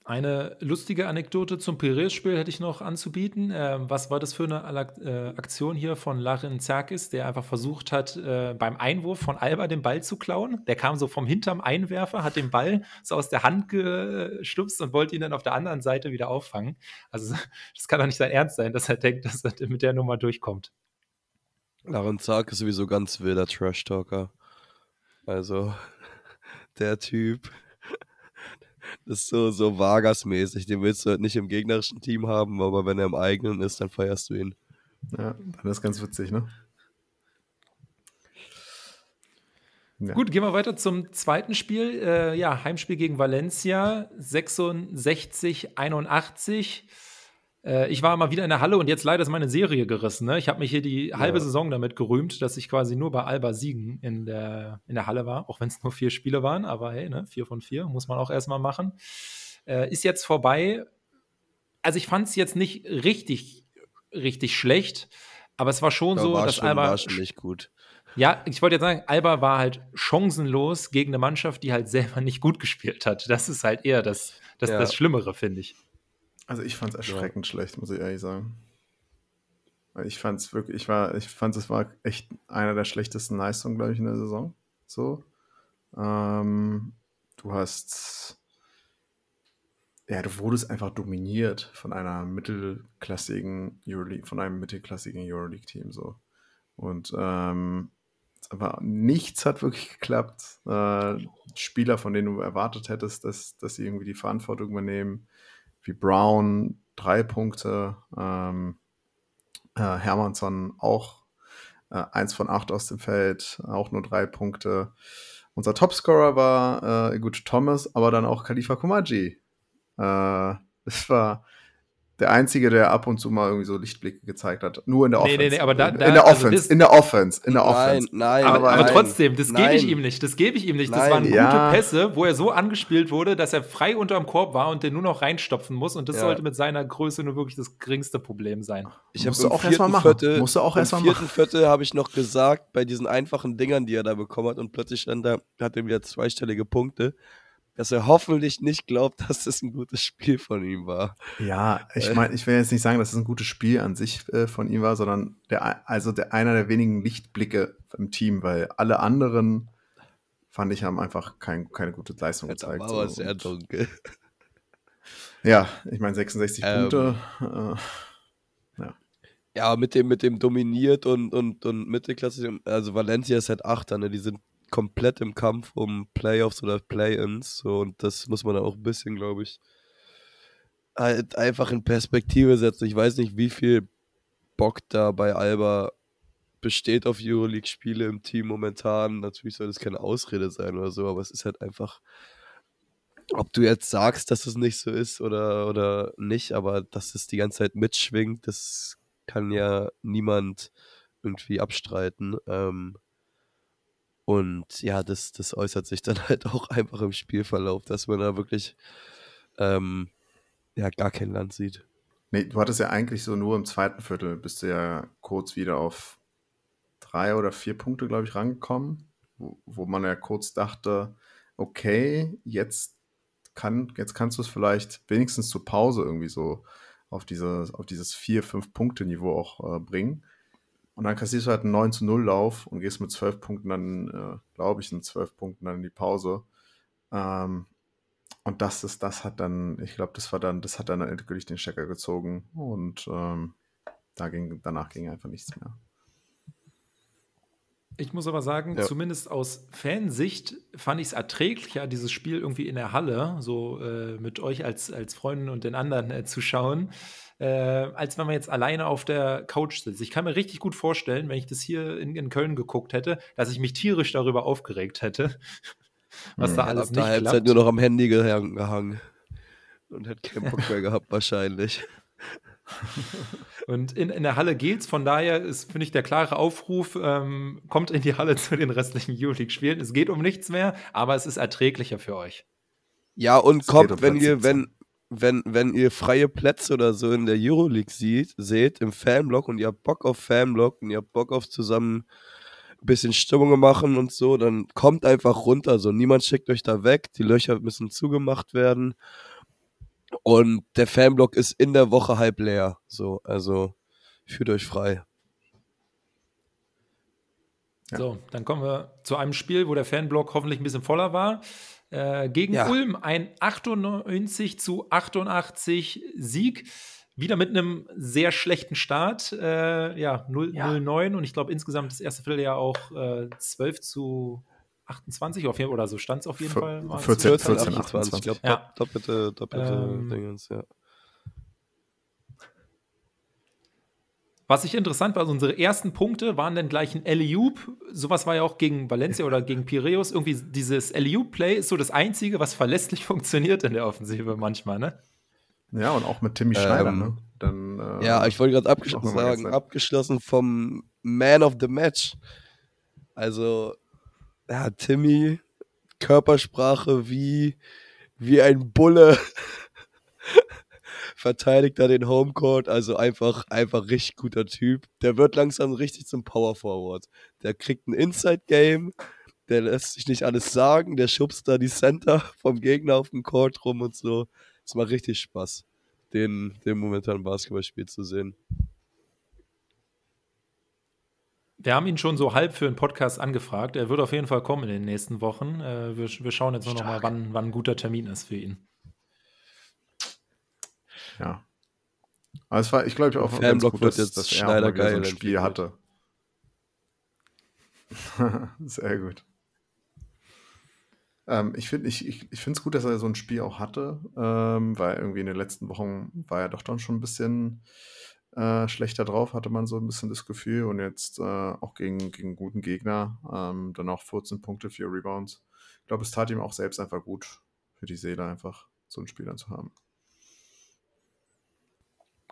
[0.03, 3.51] Eine lustige Anekdote zum Piraeus-Spiel hätte ich noch anzubieten.
[3.53, 4.63] Ähm, was war das für eine
[4.99, 9.67] äh, Aktion hier von Larin Zerkis, der einfach versucht hat, äh, beim Einwurf von Alba
[9.67, 10.65] den Ball zu klauen?
[10.65, 14.91] Der kam so vom hinterm Einwerfer, hat den Ball so aus der Hand gestupst und
[14.91, 16.77] wollte ihn dann auf der anderen Seite wieder auffangen.
[17.11, 17.35] Also,
[17.75, 20.17] das kann doch nicht sein Ernst sein, dass er denkt, dass er mit der Nummer
[20.17, 20.71] durchkommt.
[21.83, 24.31] Laron Zark ist sowieso ganz wilder Trash-Talker.
[25.27, 25.75] Also,
[26.79, 27.51] der Typ.
[29.05, 30.65] Das ist so, so Vargas-mäßig.
[30.65, 33.81] Den willst du halt nicht im gegnerischen Team haben, aber wenn er im eigenen ist,
[33.81, 34.55] dann feierst du ihn.
[35.17, 36.47] Ja, dann ist ganz witzig, ne?
[39.99, 40.15] Ja.
[40.15, 42.01] Gut, gehen wir weiter zum zweiten Spiel.
[42.03, 46.87] Äh, ja, Heimspiel gegen Valencia, 66, 81.
[47.63, 50.25] Äh, ich war mal wieder in der Halle und jetzt leider ist meine Serie gerissen.
[50.25, 50.37] Ne?
[50.37, 51.43] Ich habe mich hier die halbe Ja.
[51.43, 55.25] Saison damit gerühmt, dass ich quasi nur bei Alba Siegen in der, in der Halle
[55.25, 56.65] war, auch wenn es nur vier Spiele waren.
[56.65, 58.93] Aber hey, ne, vier von vier muss man auch erstmal machen.
[59.67, 60.83] Äh, ist jetzt vorbei.
[61.83, 63.65] Also ich fand es jetzt nicht richtig,
[64.13, 65.09] richtig schlecht,
[65.57, 67.71] aber es war schon Ja, so, war, dass schon, Alba war schon nicht gut.
[68.15, 72.21] ja, ich wollte jetzt sagen, Alba war halt chancenlos gegen eine Mannschaft, die halt selber
[72.21, 73.29] nicht gut gespielt hat.
[73.29, 74.79] Das ist halt eher das, das, Ja.
[74.79, 75.75] das Schlimmere, finde ich.
[76.51, 78.57] Also ich fand es erschreckend schlecht, muss ich ehrlich sagen.
[80.03, 83.77] Ich fand es wirklich, ich war, ich fand es war echt einer der schlechtesten Leistungen,
[83.77, 84.53] glaube ich, in der Saison.
[84.85, 85.23] So.
[85.95, 86.91] Ähm,
[87.37, 88.37] du hast,
[90.09, 96.17] ja, du wurdest einfach dominiert von einer mittelklassigen Euroleague, von einem mittelklassigen Euroleague-Team so.
[96.75, 97.91] Und ähm,
[98.49, 100.59] aber nichts hat wirklich geklappt.
[100.65, 105.29] Äh, Spieler, von denen du erwartet hättest, dass, dass sie irgendwie die Verantwortung übernehmen,
[105.83, 108.79] wie Brown, drei Punkte, ähm,
[109.75, 111.23] äh, Hermannsson auch
[111.89, 114.93] äh, eins von acht aus dem Feld, auch nur drei Punkte.
[115.53, 119.37] Unser Topscorer war äh, gut Thomas, aber dann auch Khalifa Kumaji.
[119.97, 121.45] Äh, das war
[122.21, 124.81] der Einzige, der ab und zu mal irgendwie so Lichtblicke gezeigt hat.
[124.85, 125.43] Nur in der Nee, Offense.
[125.43, 127.53] nee, nee, aber da- in, da- in der also Offense, das- in der Offense, in
[127.53, 128.07] der Nein, Offense.
[128.11, 129.89] nein, Aber, aber nein, trotzdem, das gebe ich nein.
[129.91, 130.23] ihm nicht.
[130.23, 130.91] Das gebe ich ihm nicht.
[130.93, 131.11] Das Nein.
[131.11, 131.71] waren gute Ja.
[131.71, 135.01] Pässe, wo er so angespielt wurde, dass er frei unterm Korb war und den nur
[135.01, 135.95] noch reinstopfen muss.
[135.95, 136.21] Und das Ja.
[136.21, 138.87] sollte mit seiner Größe nur wirklich das geringste Problem sein.
[139.13, 140.01] Ich habe Musst du im auch erst mal vierten machen.
[140.03, 141.27] Viertel, Musst du auch im erst mal vierten machen.
[141.29, 144.71] Viertel habe ich noch gesagt, bei diesen einfachen Dingern, die er da bekommen hat, und
[144.71, 147.15] plötzlich dann da, hat er wieder zweistellige Punkte.
[147.81, 151.17] Dass er hoffentlich nicht glaubt, dass das ein gutes Spiel von ihm war.
[151.39, 154.29] Ja, ich meine, ich will jetzt nicht sagen, dass es ein gutes Spiel an sich
[154.31, 158.69] äh, von ihm war, sondern der, also der, einer der wenigen Lichtblicke im Team, weil
[158.77, 159.71] alle anderen
[160.51, 162.81] fand ich haben einfach kein, keine gute Leistung ja, gezeigt.
[162.81, 163.15] War aber so.
[163.15, 163.87] sehr dunkel.
[165.43, 167.15] Ja, ich meine 66 ähm, Punkte.
[167.39, 168.95] Äh, ja.
[169.55, 173.97] Ja, mit dem, mit dem dominiert und, und, und Mittelklasse, also Valencia ist halt Achter,
[173.97, 174.11] ne?
[174.11, 174.37] Die sind
[174.71, 177.57] komplett im Kampf um Playoffs oder Play-ins.
[177.57, 179.59] So, und das muss man auch ein bisschen, glaube ich,
[180.97, 182.85] halt einfach in Perspektive setzen.
[182.85, 183.87] Ich weiß nicht, wie viel
[184.57, 185.91] Bock da bei Alba
[186.61, 189.19] besteht auf Euroleague-Spiele im Team momentan.
[189.19, 192.01] Natürlich soll das keine Ausrede sein oder so, aber es ist halt einfach,
[193.33, 197.27] ob du jetzt sagst, dass es nicht so ist oder, oder nicht, aber dass es
[197.27, 200.71] die ganze Zeit mitschwingt, das kann ja niemand
[201.23, 202.35] irgendwie abstreiten.
[202.47, 202.97] Ähm,
[204.31, 208.37] und ja, das, das äußert sich dann halt auch einfach im Spielverlauf, dass man da
[208.37, 208.75] wirklich
[209.57, 210.09] ähm,
[210.75, 211.85] ja, gar kein Land sieht.
[212.31, 215.77] Nee, du hattest ja eigentlich so nur im zweiten Viertel, bist du ja kurz wieder
[215.77, 216.17] auf
[217.01, 221.15] drei oder vier Punkte, glaube ich, rangekommen, wo, wo man ja kurz dachte,
[221.57, 222.95] okay, jetzt,
[223.53, 226.63] kann, jetzt kannst du es vielleicht wenigstens zur Pause irgendwie so
[227.09, 230.23] auf, diese, auf dieses 4-5-Punkte-Niveau auch äh, bringen.
[231.01, 233.69] Und dann kassierst du halt einen 9 zu 0 Lauf und gehst mit 12 Punkten
[233.69, 236.43] dann, äh, glaube ich, in 12 Punkten dann in die Pause.
[237.11, 237.65] Ähm,
[238.43, 241.47] und das ist, das hat dann, ich glaube, das war dann, das hat dann endgültig
[241.47, 243.55] den Stecker gezogen und ähm,
[244.13, 245.73] da ging, danach ging einfach nichts mehr.
[247.97, 248.83] Ich muss aber sagen, ja.
[248.83, 254.17] zumindest aus Fansicht fand ich es erträglicher, dieses Spiel irgendwie in der Halle, so äh,
[254.17, 256.91] mit euch als, als Freunden und den anderen äh, zu schauen,
[257.39, 260.01] äh, als wenn man jetzt alleine auf der Couch sitzt.
[260.01, 263.19] Ich kann mir richtig gut vorstellen, wenn ich das hier in, in Köln geguckt hätte,
[263.35, 265.37] dass ich mich tierisch darüber aufgeregt hätte,
[266.37, 266.57] was hm.
[266.57, 267.11] da alles nicht klappt.
[267.11, 268.99] Halbzeit nur noch am Handy gehangen
[269.89, 271.85] und hätte keinen Bock mehr gehabt wahrscheinlich.
[273.67, 277.61] Und in, in der Halle geht's, von daher ist, finde ich, der klare Aufruf, ähm,
[277.69, 279.79] kommt in die Halle zu den restlichen Euroleague-Spielen.
[279.79, 282.45] Es geht um nichts mehr, aber es ist erträglicher für euch.
[283.15, 284.67] Ja, und es kommt, um wenn ihr, wenn,
[285.09, 289.57] wenn, wenn ihr freie Plätze oder so in der Euroleague sieht, seht, im Fanblock und
[289.57, 292.05] ihr habt Bock auf Fanblock und ihr habt Bock auf zusammen
[292.81, 295.77] ein bisschen Stimmung machen und so, dann kommt einfach runter.
[295.79, 298.95] So, niemand schickt euch da weg, die Löcher müssen zugemacht werden.
[300.23, 302.77] Und der Fanblock ist in der Woche halb leer.
[302.87, 303.73] So, also
[304.25, 305.03] fühlt euch frei.
[307.91, 307.97] Ja.
[307.97, 311.41] So, dann kommen wir zu einem Spiel, wo der Fanblock hoffentlich ein bisschen voller war.
[311.89, 312.69] Äh, gegen ja.
[312.69, 316.71] Ulm ein 98 zu 88 Sieg.
[317.17, 319.33] Wieder mit einem sehr schlechten Start.
[319.33, 321.17] Äh, ja, 0-9 ja.
[321.17, 324.45] und ich glaube insgesamt das erste Vierteljahr auch äh, 12 zu
[324.91, 326.83] 28 auf jeden, oder so stand es auf jeden Fall.
[326.99, 328.13] 14, 14, 14, 28.
[328.13, 328.73] Ich glaube, ja.
[328.75, 330.63] doppelte, doppelte ähm, Dingens, ja.
[334.51, 337.71] Was ich interessant war, also unsere ersten Punkte waren dann gleich ein Eliup.
[337.89, 340.11] Sowas war ja auch gegen Valencia oder gegen Piraeus.
[340.11, 344.99] Irgendwie dieses Eliup-Play ist so das Einzige, was verlässlich funktioniert in der Offensive manchmal, ne?
[345.71, 347.17] Ja, und auch mit Timmy Schneider, ähm, ne?
[347.39, 352.17] Dann, äh, ja, ich wollte gerade abgeschlossen sagen, abgeschlossen vom Man of the Match.
[353.15, 353.73] Also,
[354.51, 355.39] ja, Timmy,
[355.99, 357.55] Körpersprache wie,
[358.17, 359.17] wie ein Bulle.
[361.15, 364.87] Verteidigt da den Homecourt, also einfach, einfach richtig guter Typ.
[365.01, 367.05] Der wird langsam richtig zum Power Forward.
[367.43, 368.91] Der kriegt ein Inside Game,
[369.47, 373.23] der lässt sich nicht alles sagen, der schubst da die Center vom Gegner auf den
[373.23, 374.27] Court rum und so.
[374.65, 375.63] Es macht richtig Spaß,
[376.13, 378.35] den, den momentanen Basketballspiel zu sehen.
[381.63, 383.75] Wir haben ihn schon so halb für einen Podcast angefragt.
[383.75, 385.61] Er wird auf jeden Fall kommen in den nächsten Wochen.
[385.61, 388.35] Äh, wir, wir, schauen jetzt nur noch mal, wann, wann ein guter Termin ist für
[388.35, 388.67] ihn.
[391.19, 391.45] Ja.
[392.49, 394.97] Aber es war, ich glaube, auch ganz gut, dass, jetzt dass er Schneider geil so
[394.97, 395.73] ein Spiel hatte.
[398.59, 399.23] Sehr gut.
[401.27, 404.01] Ähm, ich finde es ich, ich, ich gut, dass er so ein Spiel auch hatte,
[404.17, 407.63] ähm, weil irgendwie in den letzten Wochen war er doch dann schon ein bisschen
[408.35, 410.65] äh, schlechter drauf, hatte man so ein bisschen das Gefühl.
[410.65, 415.43] Und jetzt äh, auch gegen, gegen guten Gegner, ähm, dann auch 14 Punkte, 4 Rebounds.
[415.81, 417.41] Ich glaube, es tat ihm auch selbst einfach gut
[417.75, 419.71] für die Seele, einfach so einen Spieler zu haben.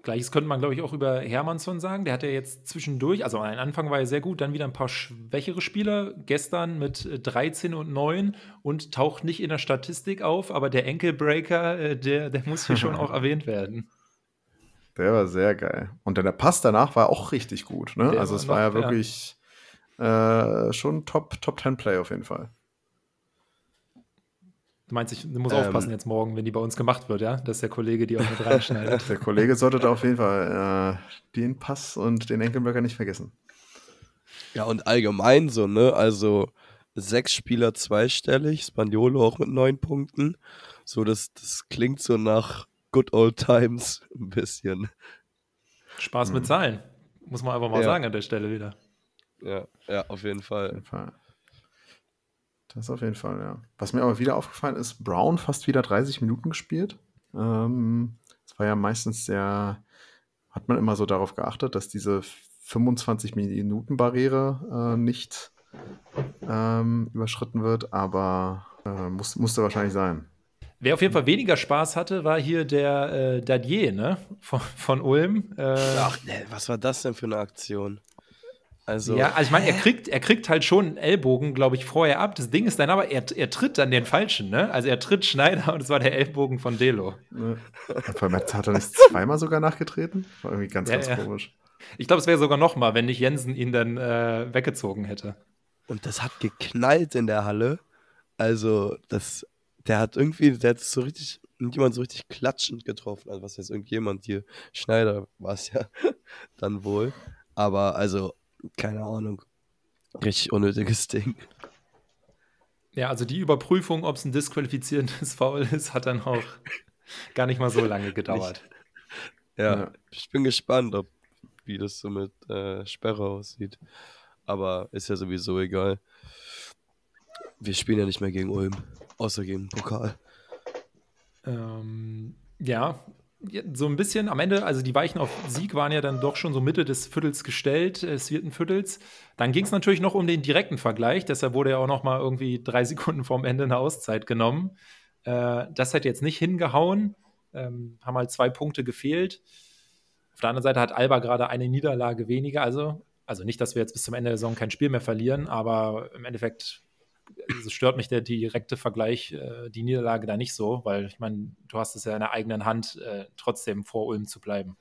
[0.01, 2.05] Gleiches könnte man, glaube ich, auch über Hermannsson sagen.
[2.05, 4.73] Der hat ja jetzt zwischendurch, also am Anfang war er sehr gut, dann wieder ein
[4.73, 6.13] paar schwächere Spieler.
[6.25, 11.79] Gestern mit 13 und 9 und taucht nicht in der Statistik auf, aber der Enkelbreaker,
[11.79, 13.89] äh, der, der muss hier schon auch erwähnt werden.
[14.99, 15.89] Der war sehr geil.
[16.03, 17.93] Und der Pass danach war auch richtig gut.
[17.95, 18.19] Ne?
[18.19, 19.37] also es war, ja wirklich.
[19.97, 22.49] Äh, schon Top, Top 10 Play auf jeden Fall.
[24.89, 25.59] Du meinst, ich muss Ähm.
[25.59, 27.37] aufpassen jetzt morgen, wenn die bei uns gemacht wird, ja?
[27.37, 29.01] Dass der Kollege die auch mit reinschneidet.
[29.09, 33.31] Der Kollege sollte da auf jeden Fall äh, den Pass und den Enkelberger nicht vergessen.
[34.53, 35.93] Ja, und allgemein so, ne?
[35.93, 36.49] Also
[36.95, 40.35] sechs Spieler zweistellig, Spaniolo auch mit neun Punkten.
[40.83, 44.89] So, das, das klingt so nach Good Old Times ein bisschen.
[45.97, 46.81] Spaß mit Zahlen.
[47.25, 47.85] Muss man einfach mal Ja.
[47.85, 48.75] sagen an der Stelle wieder.
[49.41, 50.67] Ja, ja, auf jeden Auf Fall.
[50.69, 51.13] jeden Fall.
[52.73, 53.61] Das auf jeden Fall, ja.
[53.77, 56.97] Was mir aber wieder aufgefallen ist, Brown fast wieder 30 Minuten gespielt.
[57.33, 59.83] Ähm, es war ja meistens sehr,
[60.49, 62.21] hat man immer so darauf geachtet, dass diese
[62.65, 65.51] 25-Minuten-Barriere äh, nicht
[66.47, 70.28] ähm, überschritten wird, aber äh, muss, musste wahrscheinlich sein.
[70.79, 74.17] Wer auf jeden Fall weniger Spaß hatte, war hier der äh, Dadier, ne?
[74.39, 75.53] Von, von Ulm.
[75.57, 75.63] Äh,
[75.97, 77.99] Ach, ne, was war das denn für eine Aktion?
[78.85, 81.85] Also, Ja, also ich meine, er kriegt, er kriegt halt schon einen Ellbogen, glaube ich,
[81.85, 82.33] vorher ab.
[82.35, 84.71] Das Ding ist dann aber, er, er tritt dann den falschen, ne?
[84.71, 87.13] Also er tritt Schneider und es war der Ellbogen von Delo.
[87.29, 87.57] Ne?
[87.93, 90.25] Und Vor allem hat er nicht zweimal sogar nachgetreten?
[90.41, 91.15] War irgendwie ganz, Ja, ganz ja.
[91.17, 91.53] komisch.
[91.97, 95.35] Ich glaube, es wäre sogar noch mal, wenn nicht Jensen ihn dann äh, weggezogen hätte.
[95.87, 97.79] und das hat geknallt in der Halle.
[98.37, 99.45] Also, das,
[99.89, 103.29] der hat irgendwie, der hat so richtig, jemand so richtig klatschend getroffen.
[103.29, 104.45] Also, was heißt irgendjemand hier?
[104.71, 105.89] Schneider war es ja
[106.57, 107.11] dann wohl.
[107.55, 108.33] Aber, also,
[108.77, 109.41] keine Ahnung.
[110.23, 111.35] Richtig unnötiges Ding.
[112.93, 116.43] Ja, also die Überprüfung, ob es ein disqualifizierendes Foul ist, hat dann auch
[117.33, 118.63] gar nicht mal so lange gedauert.
[119.57, 119.93] Ja, Ja.
[120.11, 121.07] ich bin gespannt, ob,
[121.65, 123.77] wie das so mit äh, Sperre aussieht.
[124.45, 125.99] Aber ist ja sowieso egal.
[127.59, 128.73] Wir spielen ja nicht mehr gegen Ulm,
[129.17, 130.15] außer gegen Pokal.
[131.45, 132.99] Ähm, ja,
[133.73, 136.53] so ein bisschen am Ende, also die Weichen auf Sieg waren ja dann doch schon
[136.53, 138.99] so Mitte des Viertels gestellt, des vierten Viertels.
[139.37, 142.19] Dann ging es natürlich noch um den direkten Vergleich, deshalb wurde ja auch noch mal
[142.19, 144.77] irgendwie drei Sekunden vorm Ende eine Auszeit genommen.
[145.23, 147.15] Äh, das hat jetzt nicht hingehauen,
[147.53, 149.41] ähm, haben halt zwei Punkte gefehlt.
[150.33, 153.81] Auf der anderen Seite hat Alba gerade eine Niederlage weniger, also, also nicht, dass wir
[153.81, 156.83] jetzt bis zum Ende der Saison kein Spiel mehr verlieren, aber im Endeffekt
[157.65, 161.51] es stört mich der direkte Vergleich, äh, die Niederlage da nicht so, weil ich meine,
[161.67, 164.77] du hast es ja in der eigenen Hand, äh, trotzdem vor Ulm zu bleiben.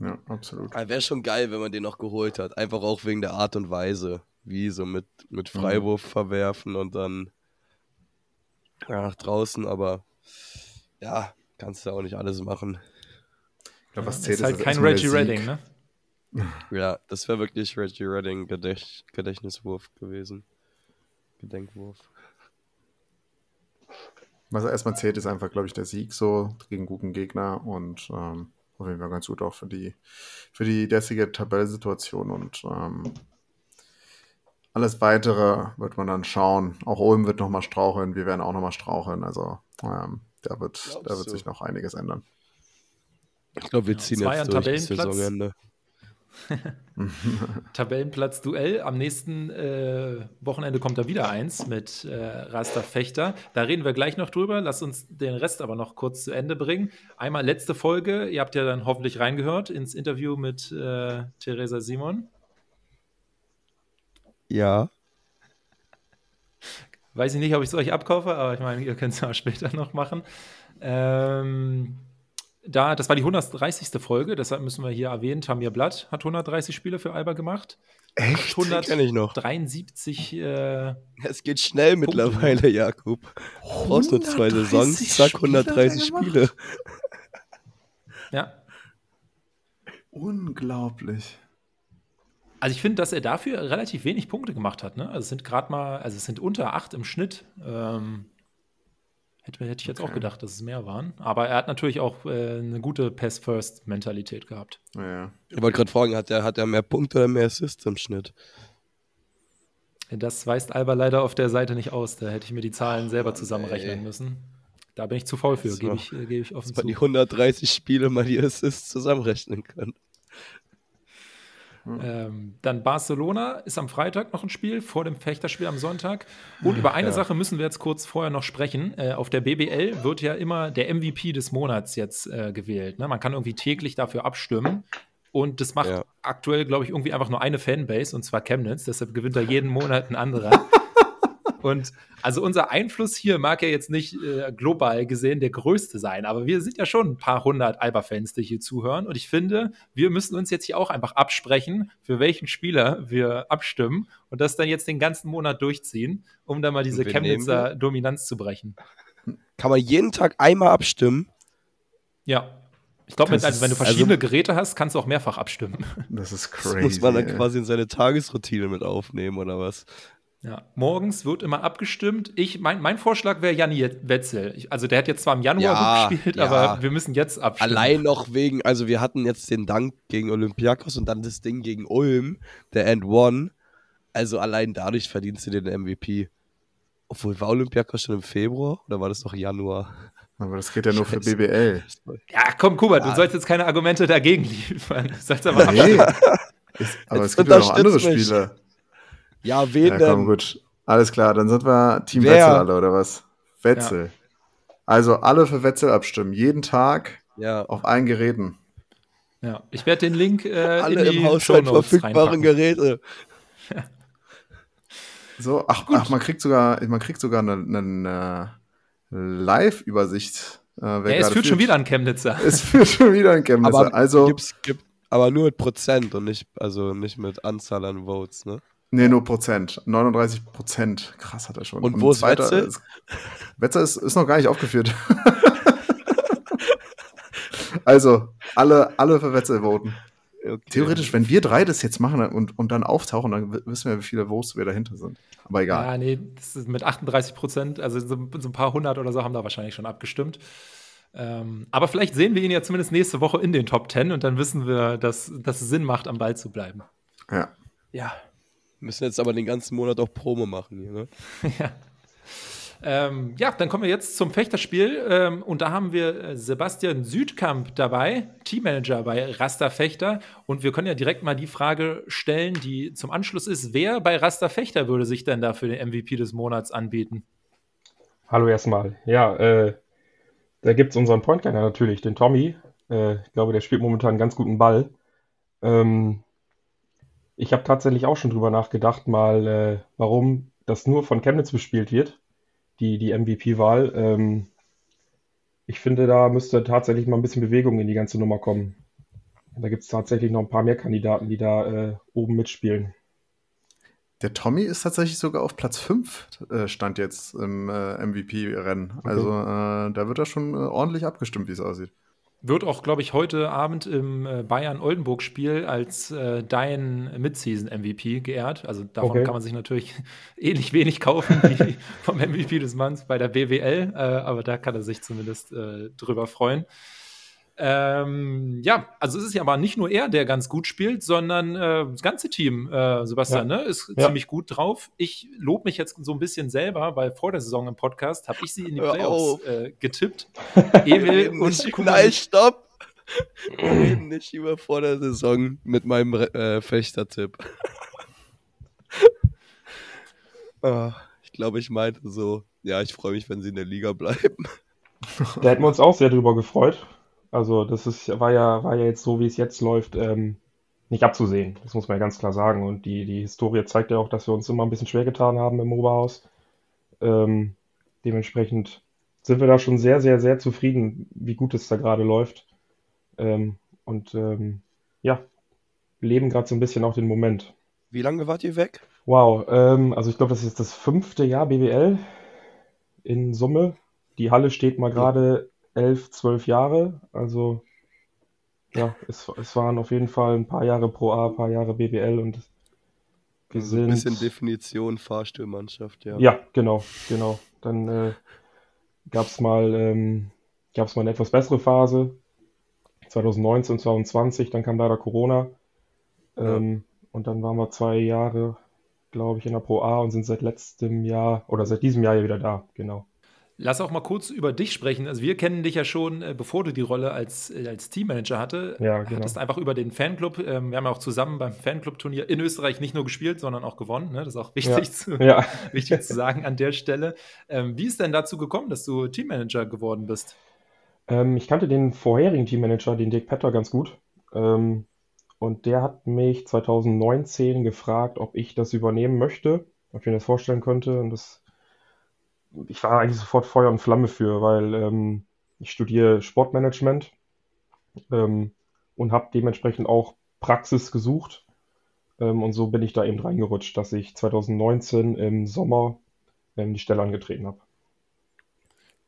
[0.00, 0.74] Ja, absolut.
[0.74, 2.56] Wäre schon geil, wenn man den noch geholt hat.
[2.56, 4.22] Einfach auch wegen der Art und Weise.
[4.44, 7.30] Wie so mit, mit Freiwurf verwerfen und dann
[8.88, 9.66] ja, nach draußen.
[9.66, 10.04] Aber
[11.00, 12.78] ja, kannst du auch nicht alles machen.
[13.64, 15.08] Ich glaube, was Ja, zählt ist halt ist kein Reggie.
[15.08, 15.58] Redding, ne?
[16.70, 20.44] Ja, das wäre wirklich Reggie Redding Gedächt Gedächtniswurf gewesen.
[21.38, 21.98] Gedenkwurf.
[24.50, 28.52] Was erstmal zählt, ist einfach, glaube ich, der Sieg so gegen guten Gegner und ähm,
[28.78, 29.94] auf jeden Fall ganz gut auch für die,
[30.52, 33.12] für die derzeitige Tabellensituation und ähm,
[34.72, 36.78] alles weitere wird man dann schauen.
[36.84, 39.24] Auch Ulm wird nochmal straucheln, wir werden auch nochmal straucheln.
[39.24, 41.30] Also ähm, da wird, Glaubst da wird du?
[41.30, 42.22] sich noch einiges ändern.
[43.54, 44.86] Ich glaube, wir Ja, ziehen zwei jetzt durch bis Tabellenplatz.
[44.86, 45.54] Saisonende.
[47.72, 48.80] Tabellenplatz-Duell.
[48.80, 53.34] Am nächsten äh, Wochenende kommt da wieder eins mit äh, Raster Fechter.
[53.54, 54.60] Da reden wir gleich noch drüber.
[54.60, 56.90] Lass uns den Rest aber noch kurz zu Ende bringen.
[57.16, 58.28] Einmal letzte Folge.
[58.28, 62.28] Ihr habt ja dann hoffentlich reingehört ins Interview mit äh, Theresa Simon.
[64.48, 64.90] Ja.
[67.14, 69.34] Weiß ich nicht, ob ich es euch abkaufe, aber ich meine, ihr könnt es ja
[69.34, 70.22] später noch machen.
[70.80, 71.98] Ähm,
[72.68, 74.00] da, das war die 130.
[74.00, 77.78] Folge, deshalb müssen wir hier erwähnen, Tamir Blatt hat 130 Spiele für Alba gemacht.
[78.14, 78.56] Echt?
[78.56, 79.36] Den kenn ich noch.
[79.36, 82.08] 173 äh, Es geht schnell Punkte.
[82.08, 83.20] mittlerweile, Jakob.
[83.62, 86.24] Brauchst nur zwei 130 Saisons, zack, Spiele hat er 130 gemacht?
[86.24, 86.50] Spiele.
[88.32, 88.52] ja,
[90.10, 91.38] Unglaublich.
[92.60, 94.96] Also ich finde, dass er dafür relativ wenig Punkte gemacht hat.
[94.96, 95.06] Ne?
[95.08, 97.44] Also es sind gerade mal, also es sind unter acht im Schnitt.
[97.64, 98.26] Ähm,
[99.48, 100.14] hätte, hätte ich jetzt auch Okay.
[100.14, 101.12] gedacht, dass es mehr waren.
[101.18, 104.80] Aber er hat natürlich auch äh, eine gute Pass-First-Mentalität gehabt.
[104.94, 105.32] Ja.
[105.48, 108.32] Ich wollte gerade fragen, hat er hat er mehr Punkte oder mehr Assists im Schnitt?
[110.10, 112.16] Das weist Alba leider auf der Seite nicht aus.
[112.16, 114.04] Da hätte ich mir die Zahlen selber zusammenrechnen ey.
[114.04, 114.36] müssen.
[114.94, 116.94] Da bin ich zu faul für, gebe ich, äh, gebe ich offen Dass man die
[116.94, 117.00] zu.
[117.02, 119.92] 130 Spiele mal die Assists zusammenrechnen kann.
[122.02, 126.26] Ähm, dann Barcelona ist am Freitag noch ein Spiel, vor dem Fechterspiel am Sonntag.
[126.62, 127.12] Und über eine Ja.
[127.12, 128.94] Sache müssen wir jetzt kurz vorher noch sprechen.
[128.98, 132.98] Äh, auf der BBL wird ja immer der MVP des Monats jetzt äh, gewählt.
[132.98, 133.08] Ne?
[133.08, 134.84] Man kann irgendwie täglich dafür abstimmen.
[135.30, 136.04] Und das macht Ja.
[136.22, 138.84] aktuell, glaube ich, irgendwie einfach nur eine Fanbase, und zwar Chemnitz.
[138.84, 140.50] Deshalb gewinnt da jeden Monat ein anderer.
[141.60, 141.92] Und
[142.22, 146.46] also unser Einfluss hier mag ja jetzt nicht äh, global gesehen der größte sein, aber
[146.46, 149.06] wir sind ja schon ein paar hundert Alba-Fans, die hier zuhören.
[149.06, 153.50] Und ich finde, wir müssen uns jetzt hier auch einfach absprechen, für welchen Spieler wir
[153.50, 158.26] abstimmen und das dann jetzt den ganzen Monat durchziehen, um dann mal diese Chemnitzer Dominanz
[158.26, 158.76] zu brechen.
[159.56, 161.28] Kann man jeden Tag einmal abstimmen?
[162.24, 162.54] Ja.
[163.06, 165.78] Ich glaube, also, wenn du verschiedene also, Geräte hast, kannst du auch mehrfach abstimmen.
[166.10, 166.74] Das ist crazy.
[166.74, 169.86] Das muss man dann quasi in seine Tagesroutine mit aufnehmen, oder was?
[170.42, 172.32] Ja, morgens wird immer abgestimmt.
[172.36, 174.54] Ich, mein, mein Vorschlag wäre Janni Wetzel.
[174.56, 176.44] Ich, also der hat jetzt zwar im Januar ja, gespielt, ja.
[176.44, 177.76] aber wir müssen jetzt abstimmen.
[177.76, 181.62] Allein noch wegen, also wir hatten jetzt den Dank gegen Olympiakos und dann das Ding
[181.62, 182.38] gegen Ulm,
[182.72, 183.50] der End One.
[184.12, 186.28] Also allein dadurch verdienst du den MVP.
[187.08, 189.92] Obwohl, war Olympiakos schon im Februar oder war das noch Januar?
[190.38, 191.82] Aber das geht ja nur für BBL.
[192.30, 193.10] Ja, komm, Kuba, ja.
[193.10, 195.08] du sollst jetzt keine Argumente dagegen liefern.
[195.08, 195.98] Du sollst aber nee.
[197.08, 198.54] aber es gibt ja noch andere Spiele.
[199.42, 200.26] Ja, wen ja, komm, denn?
[200.26, 200.60] gut.
[200.86, 202.32] Alles klar, dann sind wir Team Wer?
[202.32, 203.24] Wetzel alle, oder was?
[203.62, 204.04] Wetzel.
[204.06, 204.74] Ja.
[204.86, 206.32] Also alle für Wetzel abstimmen.
[206.32, 207.64] Jeden Tag ja.
[207.66, 208.58] auf allen Geräten.
[209.40, 213.00] Ja, ich werde den Link äh, alle in die im Haushalt verfügbaren Geräte.
[215.40, 218.54] So, ach, ach, man kriegt sogar, man kriegt sogar eine, eine
[219.10, 220.60] Live-Übersicht.
[220.80, 222.38] Äh, ja, es führt schon wieder an Chemnitzer.
[222.44, 223.78] Es führt schon wieder an Chemnitzer.
[223.78, 228.04] Aber also, gibt's, gibt, aber nur mit Prozent und nicht, also nicht mit Anzahl an
[228.04, 228.58] Votes, ne?
[228.90, 229.82] Nee, nur Prozent.
[229.84, 231.14] 39 Prozent.
[231.18, 231.82] Krass hat er schon.
[231.82, 232.66] Und, und wo ist Wetzel?
[232.66, 232.80] Ist,
[233.58, 234.94] Wetzel ist, ist noch gar nicht aufgeführt.
[237.84, 239.94] also, alle, alle für Wetzel voten.
[240.42, 240.58] Okay.
[240.70, 244.02] Theoretisch, wenn wir drei das jetzt machen und, und dann auftauchen, dann wissen wir, wie
[244.02, 245.18] viele Votes wir dahinter sind.
[245.44, 245.84] Aber egal.
[245.84, 249.22] Ja, nee, das ist mit 38 Prozent, also so, so, ein paar hundert oder so
[249.24, 250.38] haben da wahrscheinlich schon abgestimmt.
[251.14, 254.24] Ähm, aber vielleicht sehen wir ihn ja zumindest nächste Woche in den Top 10 und
[254.24, 256.82] dann wissen wir, dass, dass es Sinn macht, am Ball zu bleiben.
[257.30, 257.48] Ja.
[257.92, 258.12] Ja.
[258.80, 261.08] Müssen jetzt aber den ganzen Monat auch Promo machen hier, ne?
[261.58, 261.72] ja.
[262.80, 265.04] Ähm, ja, dann kommen wir jetzt zum Fechterspiel.
[265.08, 270.20] Ähm, und da haben wir äh, Sebastian Südkamp dabei, Teammanager bei Rasta Fechter.
[270.46, 274.16] Und wir können ja direkt mal die Frage stellen, die zum Anschluss ist: Wer bei
[274.16, 277.24] Rasta Fechter würde sich denn da für den MVP des Monats anbieten?
[278.28, 278.96] Hallo erstmal.
[279.06, 279.74] Ja, äh,
[280.60, 282.54] da gibt es unseren Pointguarder natürlich, den Tommy.
[282.90, 284.90] Äh, ich glaube, der spielt momentan einen ganz guten Ball.
[285.62, 286.22] Ähm,
[287.38, 291.92] ich habe tatsächlich auch schon drüber nachgedacht, mal, äh, warum das nur von Chemnitz bespielt
[291.92, 292.18] wird,
[292.80, 293.92] die, die MVP-Wahl.
[293.94, 294.48] Ähm,
[295.64, 298.74] ich finde, da müsste tatsächlich mal ein bisschen Bewegung in die ganze Nummer kommen.
[299.56, 302.92] Da gibt es tatsächlich noch ein paar mehr Kandidaten, die da äh, oben mitspielen.
[304.20, 308.94] Der Tommy ist tatsächlich sogar auf Platz 5 äh, stand jetzt im äh, MVP-Rennen.
[308.98, 309.08] Okay.
[309.08, 311.92] Also äh, da wird er schon äh, ordentlich abgestimmt, wie es aussieht.
[312.40, 318.64] Wird auch, glaube ich, heute Abend im äh, Bayern-Oldenburg-Spiel als äh, dein Mid-Season-MVP geehrt.
[318.64, 319.24] Also davon okay.
[319.24, 319.94] kann man sich natürlich
[320.36, 324.76] ähnlich wenig kaufen wie vom MVP des Manns bei der BWL, äh, aber da kann
[324.76, 326.64] er sich zumindest äh, drüber freuen.
[327.60, 331.56] Ähm, ja, also es ist ja aber nicht nur er, der ganz gut spielt, sondern
[331.56, 333.56] äh, das ganze Team, äh, Sebastian, ja.
[333.56, 334.06] ne, ist ja.
[334.06, 334.90] ziemlich gut drauf.
[334.96, 338.38] Ich lobe mich jetzt so ein bisschen selber, weil vor der Saison im Podcast habe
[338.44, 340.28] ich sie in die Playoffs äh, getippt.
[340.84, 342.68] Emil und Nein, stopp!
[343.56, 347.38] Wir reden nicht über vor der Saison mit meinem äh, Fechtertipp.
[350.62, 350.92] oh,
[351.22, 354.46] ich glaube, ich meinte so, ja, ich freue mich, wenn sie in der Liga bleiben.
[355.42, 356.86] Da hätten wir uns auch sehr drüber gefreut.
[357.30, 360.36] Also das ist, war ja, war ja jetzt so, wie es jetzt läuft, ähm,
[360.88, 361.58] nicht abzusehen.
[361.62, 362.66] Das muss man ja ganz klar sagen.
[362.66, 365.38] Und die, die Historie zeigt ja auch, dass wir uns immer ein bisschen schwer getan
[365.38, 366.26] haben im Oberhaus.
[367.00, 367.54] Ähm,
[368.04, 368.82] dementsprechend
[369.22, 372.46] sind wir da schon sehr, sehr, sehr zufrieden, wie gut es da gerade läuft.
[373.18, 374.62] Ähm, und ähm,
[375.02, 375.20] ja,
[376.00, 377.54] leben gerade so ein bisschen auch den Moment.
[377.90, 378.80] Wie lange wart ihr weg?
[379.04, 381.98] Wow, ähm, also ich glaube, das ist das fünfte Jahr BWL
[383.02, 383.76] in Summe.
[384.18, 387.00] Die Halle steht mal gerade elf, zwölf Jahre.
[387.12, 387.62] Also
[388.74, 391.74] ja, es, es waren auf jeden Fall ein paar Jahre Pro A, ein paar Jahre
[391.74, 392.38] BWL und
[393.50, 393.84] wir also sind.
[393.84, 396.18] Ein bisschen Definition Fahrstuhlmannschaft, ja.
[396.18, 397.38] Ja, genau, genau.
[397.60, 398.12] Dann äh,
[399.10, 400.30] gab es mal, ähm,
[400.76, 402.14] mal eine etwas bessere Phase.
[403.08, 405.48] 2019, 2020, dann kam leider Corona.
[406.36, 406.80] Ähm, ja.
[407.12, 408.58] Und dann waren wir zwei Jahre,
[409.10, 412.22] glaube ich, in der Pro A und sind seit letztem Jahr oder seit diesem Jahr
[412.22, 413.06] wieder da, genau.
[413.60, 415.08] Lass auch mal kurz über dich sprechen.
[415.08, 418.38] Also wir kennen dich ja schon, äh, bevor du die Rolle als, äh, als Teammanager
[418.38, 418.76] hatte.
[418.78, 419.18] Ja, genau.
[419.18, 422.80] Hattest einfach über den Fanclub, ähm, wir haben ja auch zusammen beim Fanclub-Turnier in Österreich
[422.80, 424.12] nicht nur gespielt, sondern auch gewonnen.
[424.12, 424.18] Ne?
[424.20, 424.82] Das ist auch wichtig, ja.
[424.84, 425.44] Zu, ja.
[425.72, 427.16] wichtig zu sagen an der Stelle.
[427.48, 430.36] Ähm, wie ist denn dazu gekommen, dass du Teammanager geworden bist?
[431.08, 433.98] Ähm, ich kannte den vorherigen Teammanager, den Dick Petter, ganz gut.
[434.32, 434.86] Ähm,
[435.40, 440.24] und der hat mich 2019 gefragt, ob ich das übernehmen möchte, ob ich mir das
[440.24, 441.00] vorstellen könnte.
[441.00, 441.42] Und das
[442.68, 445.24] ich war eigentlich sofort Feuer und Flamme für, weil ähm,
[445.58, 447.12] ich studiere Sportmanagement
[448.10, 448.52] ähm,
[448.96, 451.46] und habe dementsprechend auch Praxis gesucht.
[452.20, 455.98] Ähm, und so bin ich da eben reingerutscht, dass ich 2019 im Sommer
[456.56, 457.60] ähm, die Stelle angetreten habe.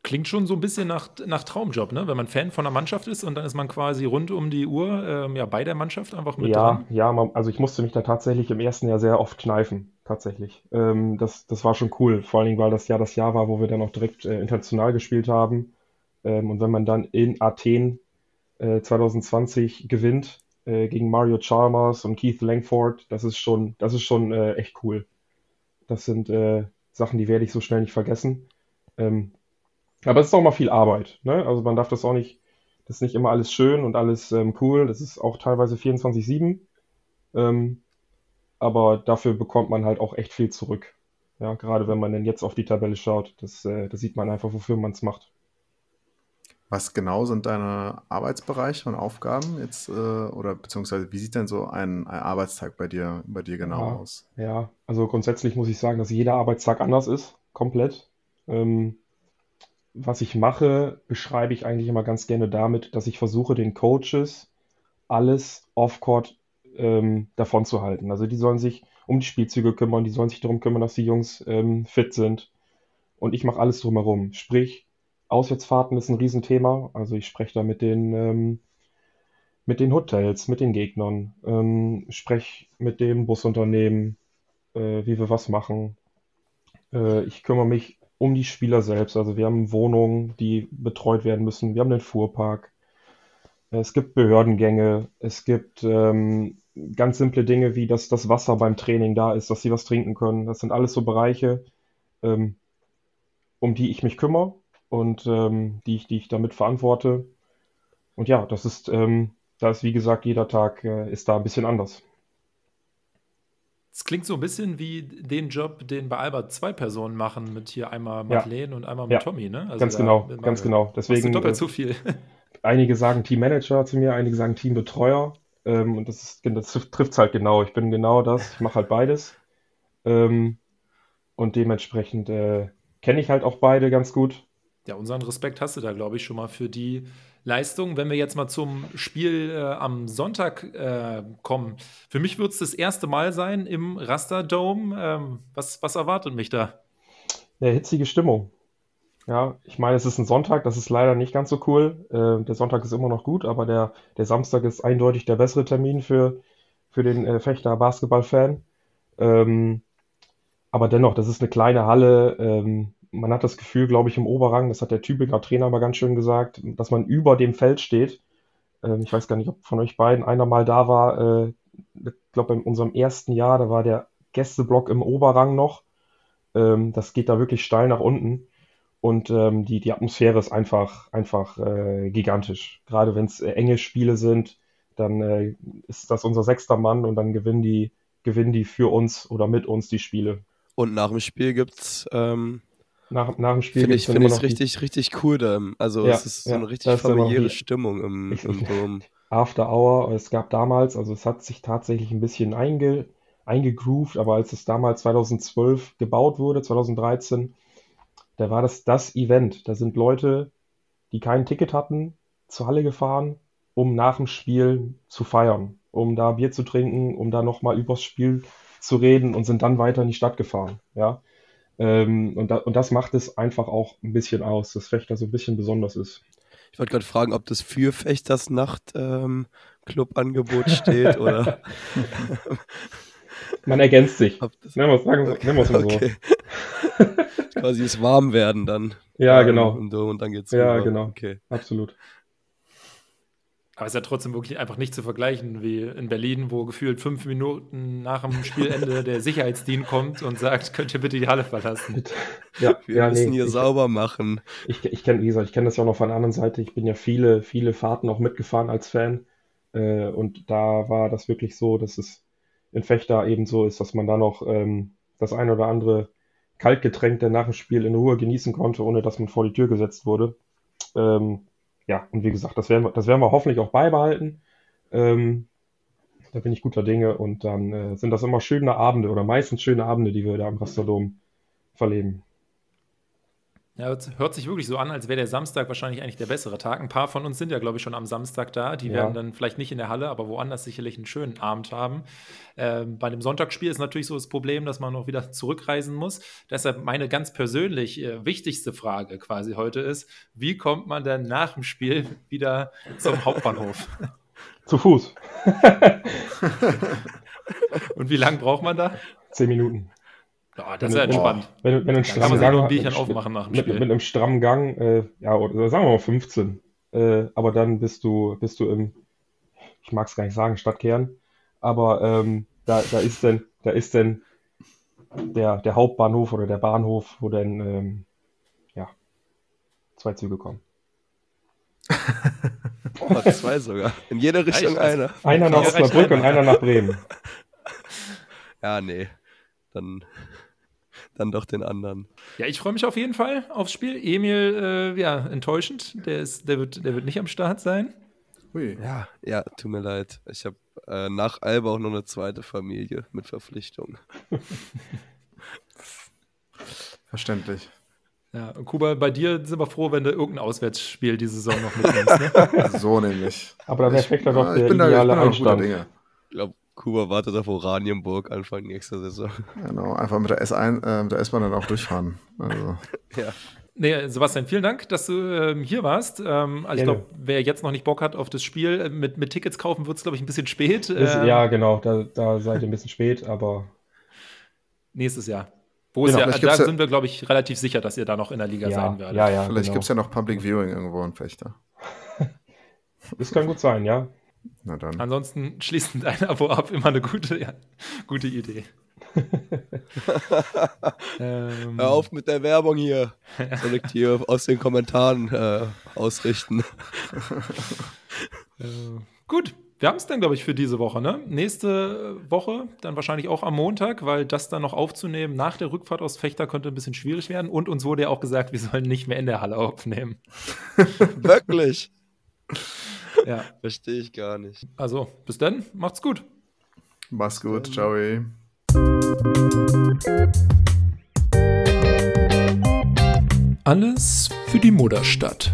[0.03, 2.07] Klingt schon so ein bisschen nach, nach Traumjob, ne?
[2.07, 4.67] Wenn man Fan von einer Mannschaft ist und dann ist man quasi rund um die
[4.67, 6.87] Uhr ähm, ja, bei der Mannschaft einfach mit Ja, dran.
[6.89, 10.65] ja, man, also ich musste mich da tatsächlich im ersten Jahr sehr oft kneifen, tatsächlich.
[10.73, 13.49] Ähm, das, das war schon cool, vor allen Dingen, weil das Jahr das Jahr war,
[13.49, 15.75] wo wir dann auch direkt äh, international gespielt haben.
[16.25, 18.01] Ähm, und wenn man dann in Athen
[18.59, 24.03] äh, 2020 gewinnt äh, gegen Mario Chalmers und Keith Langford, das ist schon, das ist
[24.03, 25.07] schon äh, echt cool.
[25.89, 28.49] Das sind äh, Sachen, die werde ich so schnell nicht vergessen.
[28.99, 29.33] Ähm,
[30.05, 31.47] aber es ist auch mal viel Arbeit, ne?
[31.47, 32.41] Also man darf das auch nicht,
[32.87, 34.87] das ist nicht immer alles schön und alles ähm, cool.
[34.87, 36.67] Das ist auch teilweise 24/7.
[37.35, 37.83] Ähm,
[38.61, 40.95] aber dafür bekommt man halt auch echt viel zurück.
[41.41, 44.31] Ja, gerade wenn man dann jetzt auf die Tabelle schaut, das, äh, da sieht man
[44.31, 45.33] einfach, wofür man es macht.
[46.71, 51.67] Was genau sind deine Arbeitsbereiche und Aufgaben jetzt, äh, oder beziehungsweise wie sieht denn so
[51.67, 54.27] ein, ein Arbeitstag bei dir, bei dir genau Ja, aus?
[54.37, 58.11] ja, also grundsätzlich muss ich sagen, dass jeder Arbeitstag anders ist, komplett.
[58.47, 58.99] Ähm,
[59.94, 64.50] was ich mache, beschreibe ich eigentlich immer ganz gerne damit, dass ich versuche, den Coaches
[65.09, 66.38] alles off-court
[66.76, 68.11] ähm, davon zu halten.
[68.11, 71.05] Also die sollen sich um die Spielzüge kümmern, die sollen sich darum kümmern, dass die
[71.05, 72.53] Jungs ähm, fit sind.
[73.18, 74.33] Und ich mache alles drumherum.
[74.33, 74.87] Sprich,
[75.29, 76.90] Auswärtsfahrten ist ein Riesenthema.
[76.94, 78.61] Also ich spreche da mit den, ähm,
[79.66, 84.16] mit den Hotels, mit den Gegnern, ähm, spreche mit dem Busunternehmen,
[84.74, 85.96] äh, wie wir was machen.
[86.92, 89.17] Äh, ich kümmere mich um die Spieler selbst.
[89.17, 91.75] Also wir haben Wohnungen, die betreut werden müssen.
[91.75, 92.71] Wir haben den Fuhrpark.
[93.71, 95.09] Es gibt Behördengänge.
[95.21, 96.59] Es gibt ähm,
[96.95, 100.15] ganz simple Dinge, wie dass das Wasser beim Training da ist, dass sie was trinken
[100.15, 100.45] können.
[100.45, 101.65] Das sind alles so Bereiche,
[102.23, 102.57] ähm,
[103.59, 104.55] um die ich mich kümmere
[104.91, 107.25] und ähm, die ich, die ich damit verantworte.
[108.17, 111.43] Und ja, das ist, ähm, da ist wie gesagt, jeder Tag äh, ist da ein
[111.43, 112.03] bisschen anders.
[114.01, 117.69] Es klingt so ein bisschen wie den Job, den bei Albert zwei Personen machen, mit
[117.69, 119.67] hier einmal Ja, Madeleine und einmal mit ja, Tommy, ne?
[119.69, 120.91] Also ganz genau, ganz genau.
[120.97, 121.95] Deswegen, doppelt äh, so viel.
[122.63, 125.35] einige sagen Teammanager zu mir, einige sagen Teambetreuer.
[125.67, 127.63] Ähm, und das ist, das trifft es halt genau.
[127.63, 128.55] Ich bin genau das.
[128.55, 129.35] Ich mache halt beides.
[130.07, 130.57] Ähm,
[131.37, 132.71] und dementsprechend äh,
[133.03, 134.47] kenne ich halt auch beide ganz gut.
[134.87, 137.05] Ja, unseren Respekt hast du da, glaube ich, schon mal für die
[137.44, 137.96] Leistung.
[137.96, 141.76] Wenn wir jetzt mal zum Spiel äh, am Sonntag äh, kommen.
[142.09, 144.96] Für mich wird es das erste Mal sein im Raster Dome.
[144.98, 146.74] Ähm, was, was erwartet mich da?
[147.61, 148.50] Ja, hitzige Stimmung.
[149.26, 152.07] Ja, ich meine, es ist ein Sonntag, das ist leider nicht ganz so cool.
[152.11, 155.64] Äh, der Sonntag ist immer noch gut, aber der, der Samstag ist eindeutig der bessere
[155.64, 156.40] Termin für,
[156.90, 158.64] für den äh, Fechter Basketball-Fan.
[159.18, 159.83] Ähm,
[160.70, 162.37] aber dennoch, das ist eine kleine Halle.
[162.38, 165.81] Ähm, man hat das Gefühl, glaube ich, im Oberrang, das hat der Tübinger Trainer mal
[165.81, 168.20] ganz schön gesagt, dass man über dem Feld steht.
[168.83, 171.46] Ähm, ich weiß gar nicht, ob von euch beiden einer mal da war.
[171.46, 171.53] Äh,
[172.05, 175.83] ich glaube, in unserem ersten Jahr, da war der Gästeblock im Oberrang noch.
[176.55, 178.46] Ähm, das geht da wirklich steil nach unten.
[179.01, 182.83] Und ähm, die, die Atmosphäre ist einfach, einfach äh, gigantisch.
[182.87, 184.59] Gerade wenn es äh, enge Spiele sind,
[184.96, 185.55] dann äh,
[185.88, 187.92] ist das unser sechster Mann und dann gewinnen die,
[188.23, 190.44] gewinnen die für uns oder mit uns die Spiele.
[190.75, 192.61] Und nach dem Spiel gibt's, ähm,
[193.11, 195.61] Nach, nach dem Spiel finde ich, immer ich die, richtig, richtig cool da.
[195.79, 199.03] Also ja, es ist so eine richtig familiäre die, Stimmung im, ich, im Dom.
[199.29, 200.12] After Hour.
[200.12, 203.07] Es gab damals, also es hat sich tatsächlich ein bisschen einge,
[203.44, 207.55] eingegroovt, aber als es damals 2012 gebaut wurde, 2013,
[208.37, 209.66] da war das das Event.
[209.66, 210.53] Da sind Leute,
[211.11, 213.37] die kein Ticket hatten, zur Halle gefahren,
[213.75, 218.03] um nach dem Spiel zu feiern, um da Bier zu trinken, um da nochmal übers
[218.03, 218.44] Spiel
[218.81, 220.81] zu reden und sind dann weiter in die Stadt gefahren.
[220.94, 221.23] Ja.
[221.81, 225.27] Ähm, und, da, und das macht es einfach auch ein bisschen aus, dass Fechter so
[225.27, 226.23] ein bisschen besonders ist.
[226.73, 229.47] Ich wollte gerade fragen, ob das für Fechters Nacht ähm,
[229.87, 231.61] Clubangebot steht oder
[233.66, 234.40] Man ergänzt sich.
[234.75, 235.88] Nennen wir es sagen Okay, es mal so.
[235.97, 236.16] okay.
[237.55, 239.81] Quasi das Warmwerden dann Ja, ähm, genau.
[239.90, 240.85] Dom und dann geht's Ja, rüber.
[240.85, 241.05] genau.
[241.07, 241.40] Okay.
[241.49, 241.95] Absolut.
[243.81, 247.01] Aber es ist ja trotzdem wirklich einfach nicht zu vergleichen wie in Berlin, wo gefühlt
[247.01, 251.45] fünf Minuten nach dem Spielende der Sicherheitsdienst kommt und sagt, könnt ihr bitte die Halle
[251.45, 252.05] verlassen.
[252.59, 254.43] Ja, Wir ja, müssen nee, hier ich, sauber machen.
[254.66, 256.61] ich, ich kenne, wie gesagt, ich kenne das ja auch noch von der anderen Seite.
[256.61, 259.24] Ich bin ja viele, viele Fahrten auch mitgefahren als Fan.
[259.72, 262.22] Äh, und da war das wirklich so, dass es
[262.72, 266.11] in Fechter eben so ist, dass man da noch ähm, das ein oder andere
[266.59, 269.68] Kaltgetränk dann nach dem Spiel in Ruhe genießen konnte, ohne dass man vor die Tür
[269.68, 270.37] gesetzt wurde.
[270.95, 271.47] Ähm,
[271.91, 274.43] ja, und wie gesagt, das werden wir, das werden wir hoffentlich auch beibehalten.
[274.93, 275.49] Ähm,
[276.32, 279.61] da bin ich guter Dinge und dann äh, sind das immer schöne Abende oder meistens
[279.61, 281.18] schöne Abende, die wir da am Rasterdom
[281.74, 282.22] verleben.
[283.77, 286.81] Ja, hört sich wirklich so an, als wäre der Samstag wahrscheinlich eigentlich der bessere Tag.
[286.81, 288.77] Ein paar von uns sind ja, glaube ich, schon am Samstag da.
[288.77, 288.95] Die Ja.
[288.95, 292.03] werden dann vielleicht nicht in der Halle, aber woanders sicherlich einen schönen Abend haben.
[292.59, 296.21] Ähm, bei dem Sonntagsspiel ist natürlich so das Problem, dass man noch wieder zurückreisen muss.
[296.51, 301.55] Deshalb meine ganz persönlich äh, wichtigste Frage quasi heute ist, wie kommt man denn nach
[301.55, 303.89] dem Spiel wieder zum Hauptbahnhof?
[304.66, 305.14] Zu Fuß.
[307.95, 308.95] Und wie lange braucht man da?
[309.31, 309.91] Zehn Minuten.
[310.61, 311.49] Ja, das ist ja Wenn- entspannt.
[311.63, 313.53] Wenn, du- wenn du einen kann strammen man Gang ein Bierchen mit- aufmachen nach dem
[313.53, 313.75] mit, Spiel.
[313.75, 316.61] mit einem strammen Gang, äh, ja, oder sagen wir mal 15.
[316.93, 318.93] Äh, aber dann bist du, bist du im,
[319.83, 321.11] ich mag es gar nicht sagen, Stadtkern,
[321.61, 324.23] aber ähm, da, da ist denn, da ist denn
[325.15, 328.05] der, der Hauptbahnhof oder der Bahnhof, wo dann ähm,
[328.75, 328.89] ja,
[329.97, 330.61] zwei Züge kommen.
[333.03, 333.93] Oh, zwei sogar.
[334.11, 334.93] In jede Richtung ich weiß.
[334.95, 335.11] einer.
[335.25, 336.41] Einer nach Ja, Osnabrück und einer.
[336.41, 336.99] einer nach Bremen.
[338.63, 339.09] Ja, nee.
[339.73, 340.05] Dann,
[341.15, 342.09] dann doch den anderen.
[342.39, 343.97] Ja, ich freue mich auf jeden Fall aufs Spiel.
[344.03, 346.07] Emil, äh, ja, enttäuschend.
[346.07, 347.93] Der, ist, der, wird, der wird nicht am Start sein.
[348.55, 348.77] Hui.
[348.83, 350.21] Ja, ja, tut mir leid.
[350.27, 350.57] Ich habe
[350.89, 353.99] äh, nach Alba auch noch eine zweite Familie mit Verpflichtungen.
[357.07, 357.69] Verständlich.
[358.33, 361.75] Ja, und Kuba, bei dir sind wir froh, wenn du irgendein Auswärtsspiel die Saison noch
[361.77, 362.21] mitnimmst.
[362.21, 362.71] Ne?
[362.79, 363.55] So nämlich.
[363.67, 365.39] Aber da wäre Ich- Fechter doch ja, der ich bin da, ich ideale bin da
[365.39, 365.57] guter.
[365.57, 365.87] Dinge.
[366.25, 369.31] Ich glaube, Kuba wartet auf Oranienburg Anfang nächster Saison.
[369.66, 372.18] Genau, einfach mit der S1, äh, mit der S-Bahn dann auch durchfahren.
[372.39, 372.77] Also,
[373.16, 373.33] Ja.
[373.75, 376.21] Nee, Sebastian, vielen Dank, dass du ähm, hier warst.
[376.21, 376.99] Ähm, also ich Gerne.
[377.01, 379.87] glaube, wer jetzt noch nicht Bock hat auf das Spiel, äh, mit, mit Tickets kaufen
[379.87, 380.91] wird es, glaube ich, ein bisschen spät.
[380.91, 383.64] Ist, Ähm, ja, genau, da, da seid ihr ein bisschen spät, aber
[384.93, 385.49] Nächstes Jahr.
[385.95, 386.27] Wo es Genau.
[386.27, 388.39] ja, Vielleicht da ja- sind wir, glaube ich, relativ sicher, dass ihr da noch in
[388.39, 389.16] der Liga ja, sein werdet.
[389.16, 389.73] ja, ja, vielleicht genau.
[389.75, 391.55] gibt es ja noch Public Viewing irgendwo in Fechter.
[393.18, 394.09] Das kann gut sein, ja.
[394.64, 395.01] Na dann.
[395.01, 397.55] Ansonsten schließend ein Abo ab, immer eine gute, ja,
[398.07, 398.64] gute Idee.
[401.18, 403.14] ähm, Hör auf mit der Werbung hier.
[403.91, 406.64] Hier aus den Kommentaren äh, ausrichten.
[408.59, 408.66] Äh,
[409.26, 411.01] gut, wir haben es dann, glaube ich, für diese Woche.
[411.01, 411.20] Ne?
[411.26, 416.03] Nächste Woche, dann wahrscheinlich auch am Montag, weil das dann noch aufzunehmen nach der Rückfahrt
[416.03, 417.51] aus Fechter könnte ein bisschen schwierig werden.
[417.51, 420.16] Und uns wurde ja auch gesagt, wir sollen nicht mehr in der Halle aufnehmen.
[420.76, 421.91] Wirklich?
[423.27, 424.67] Ja, Verstehe ich gar nicht.
[424.77, 426.25] also bis dann, macht's gut.
[427.11, 427.95] Mach's gut, ciao.
[433.65, 435.53] Alles für die Mutterstadt.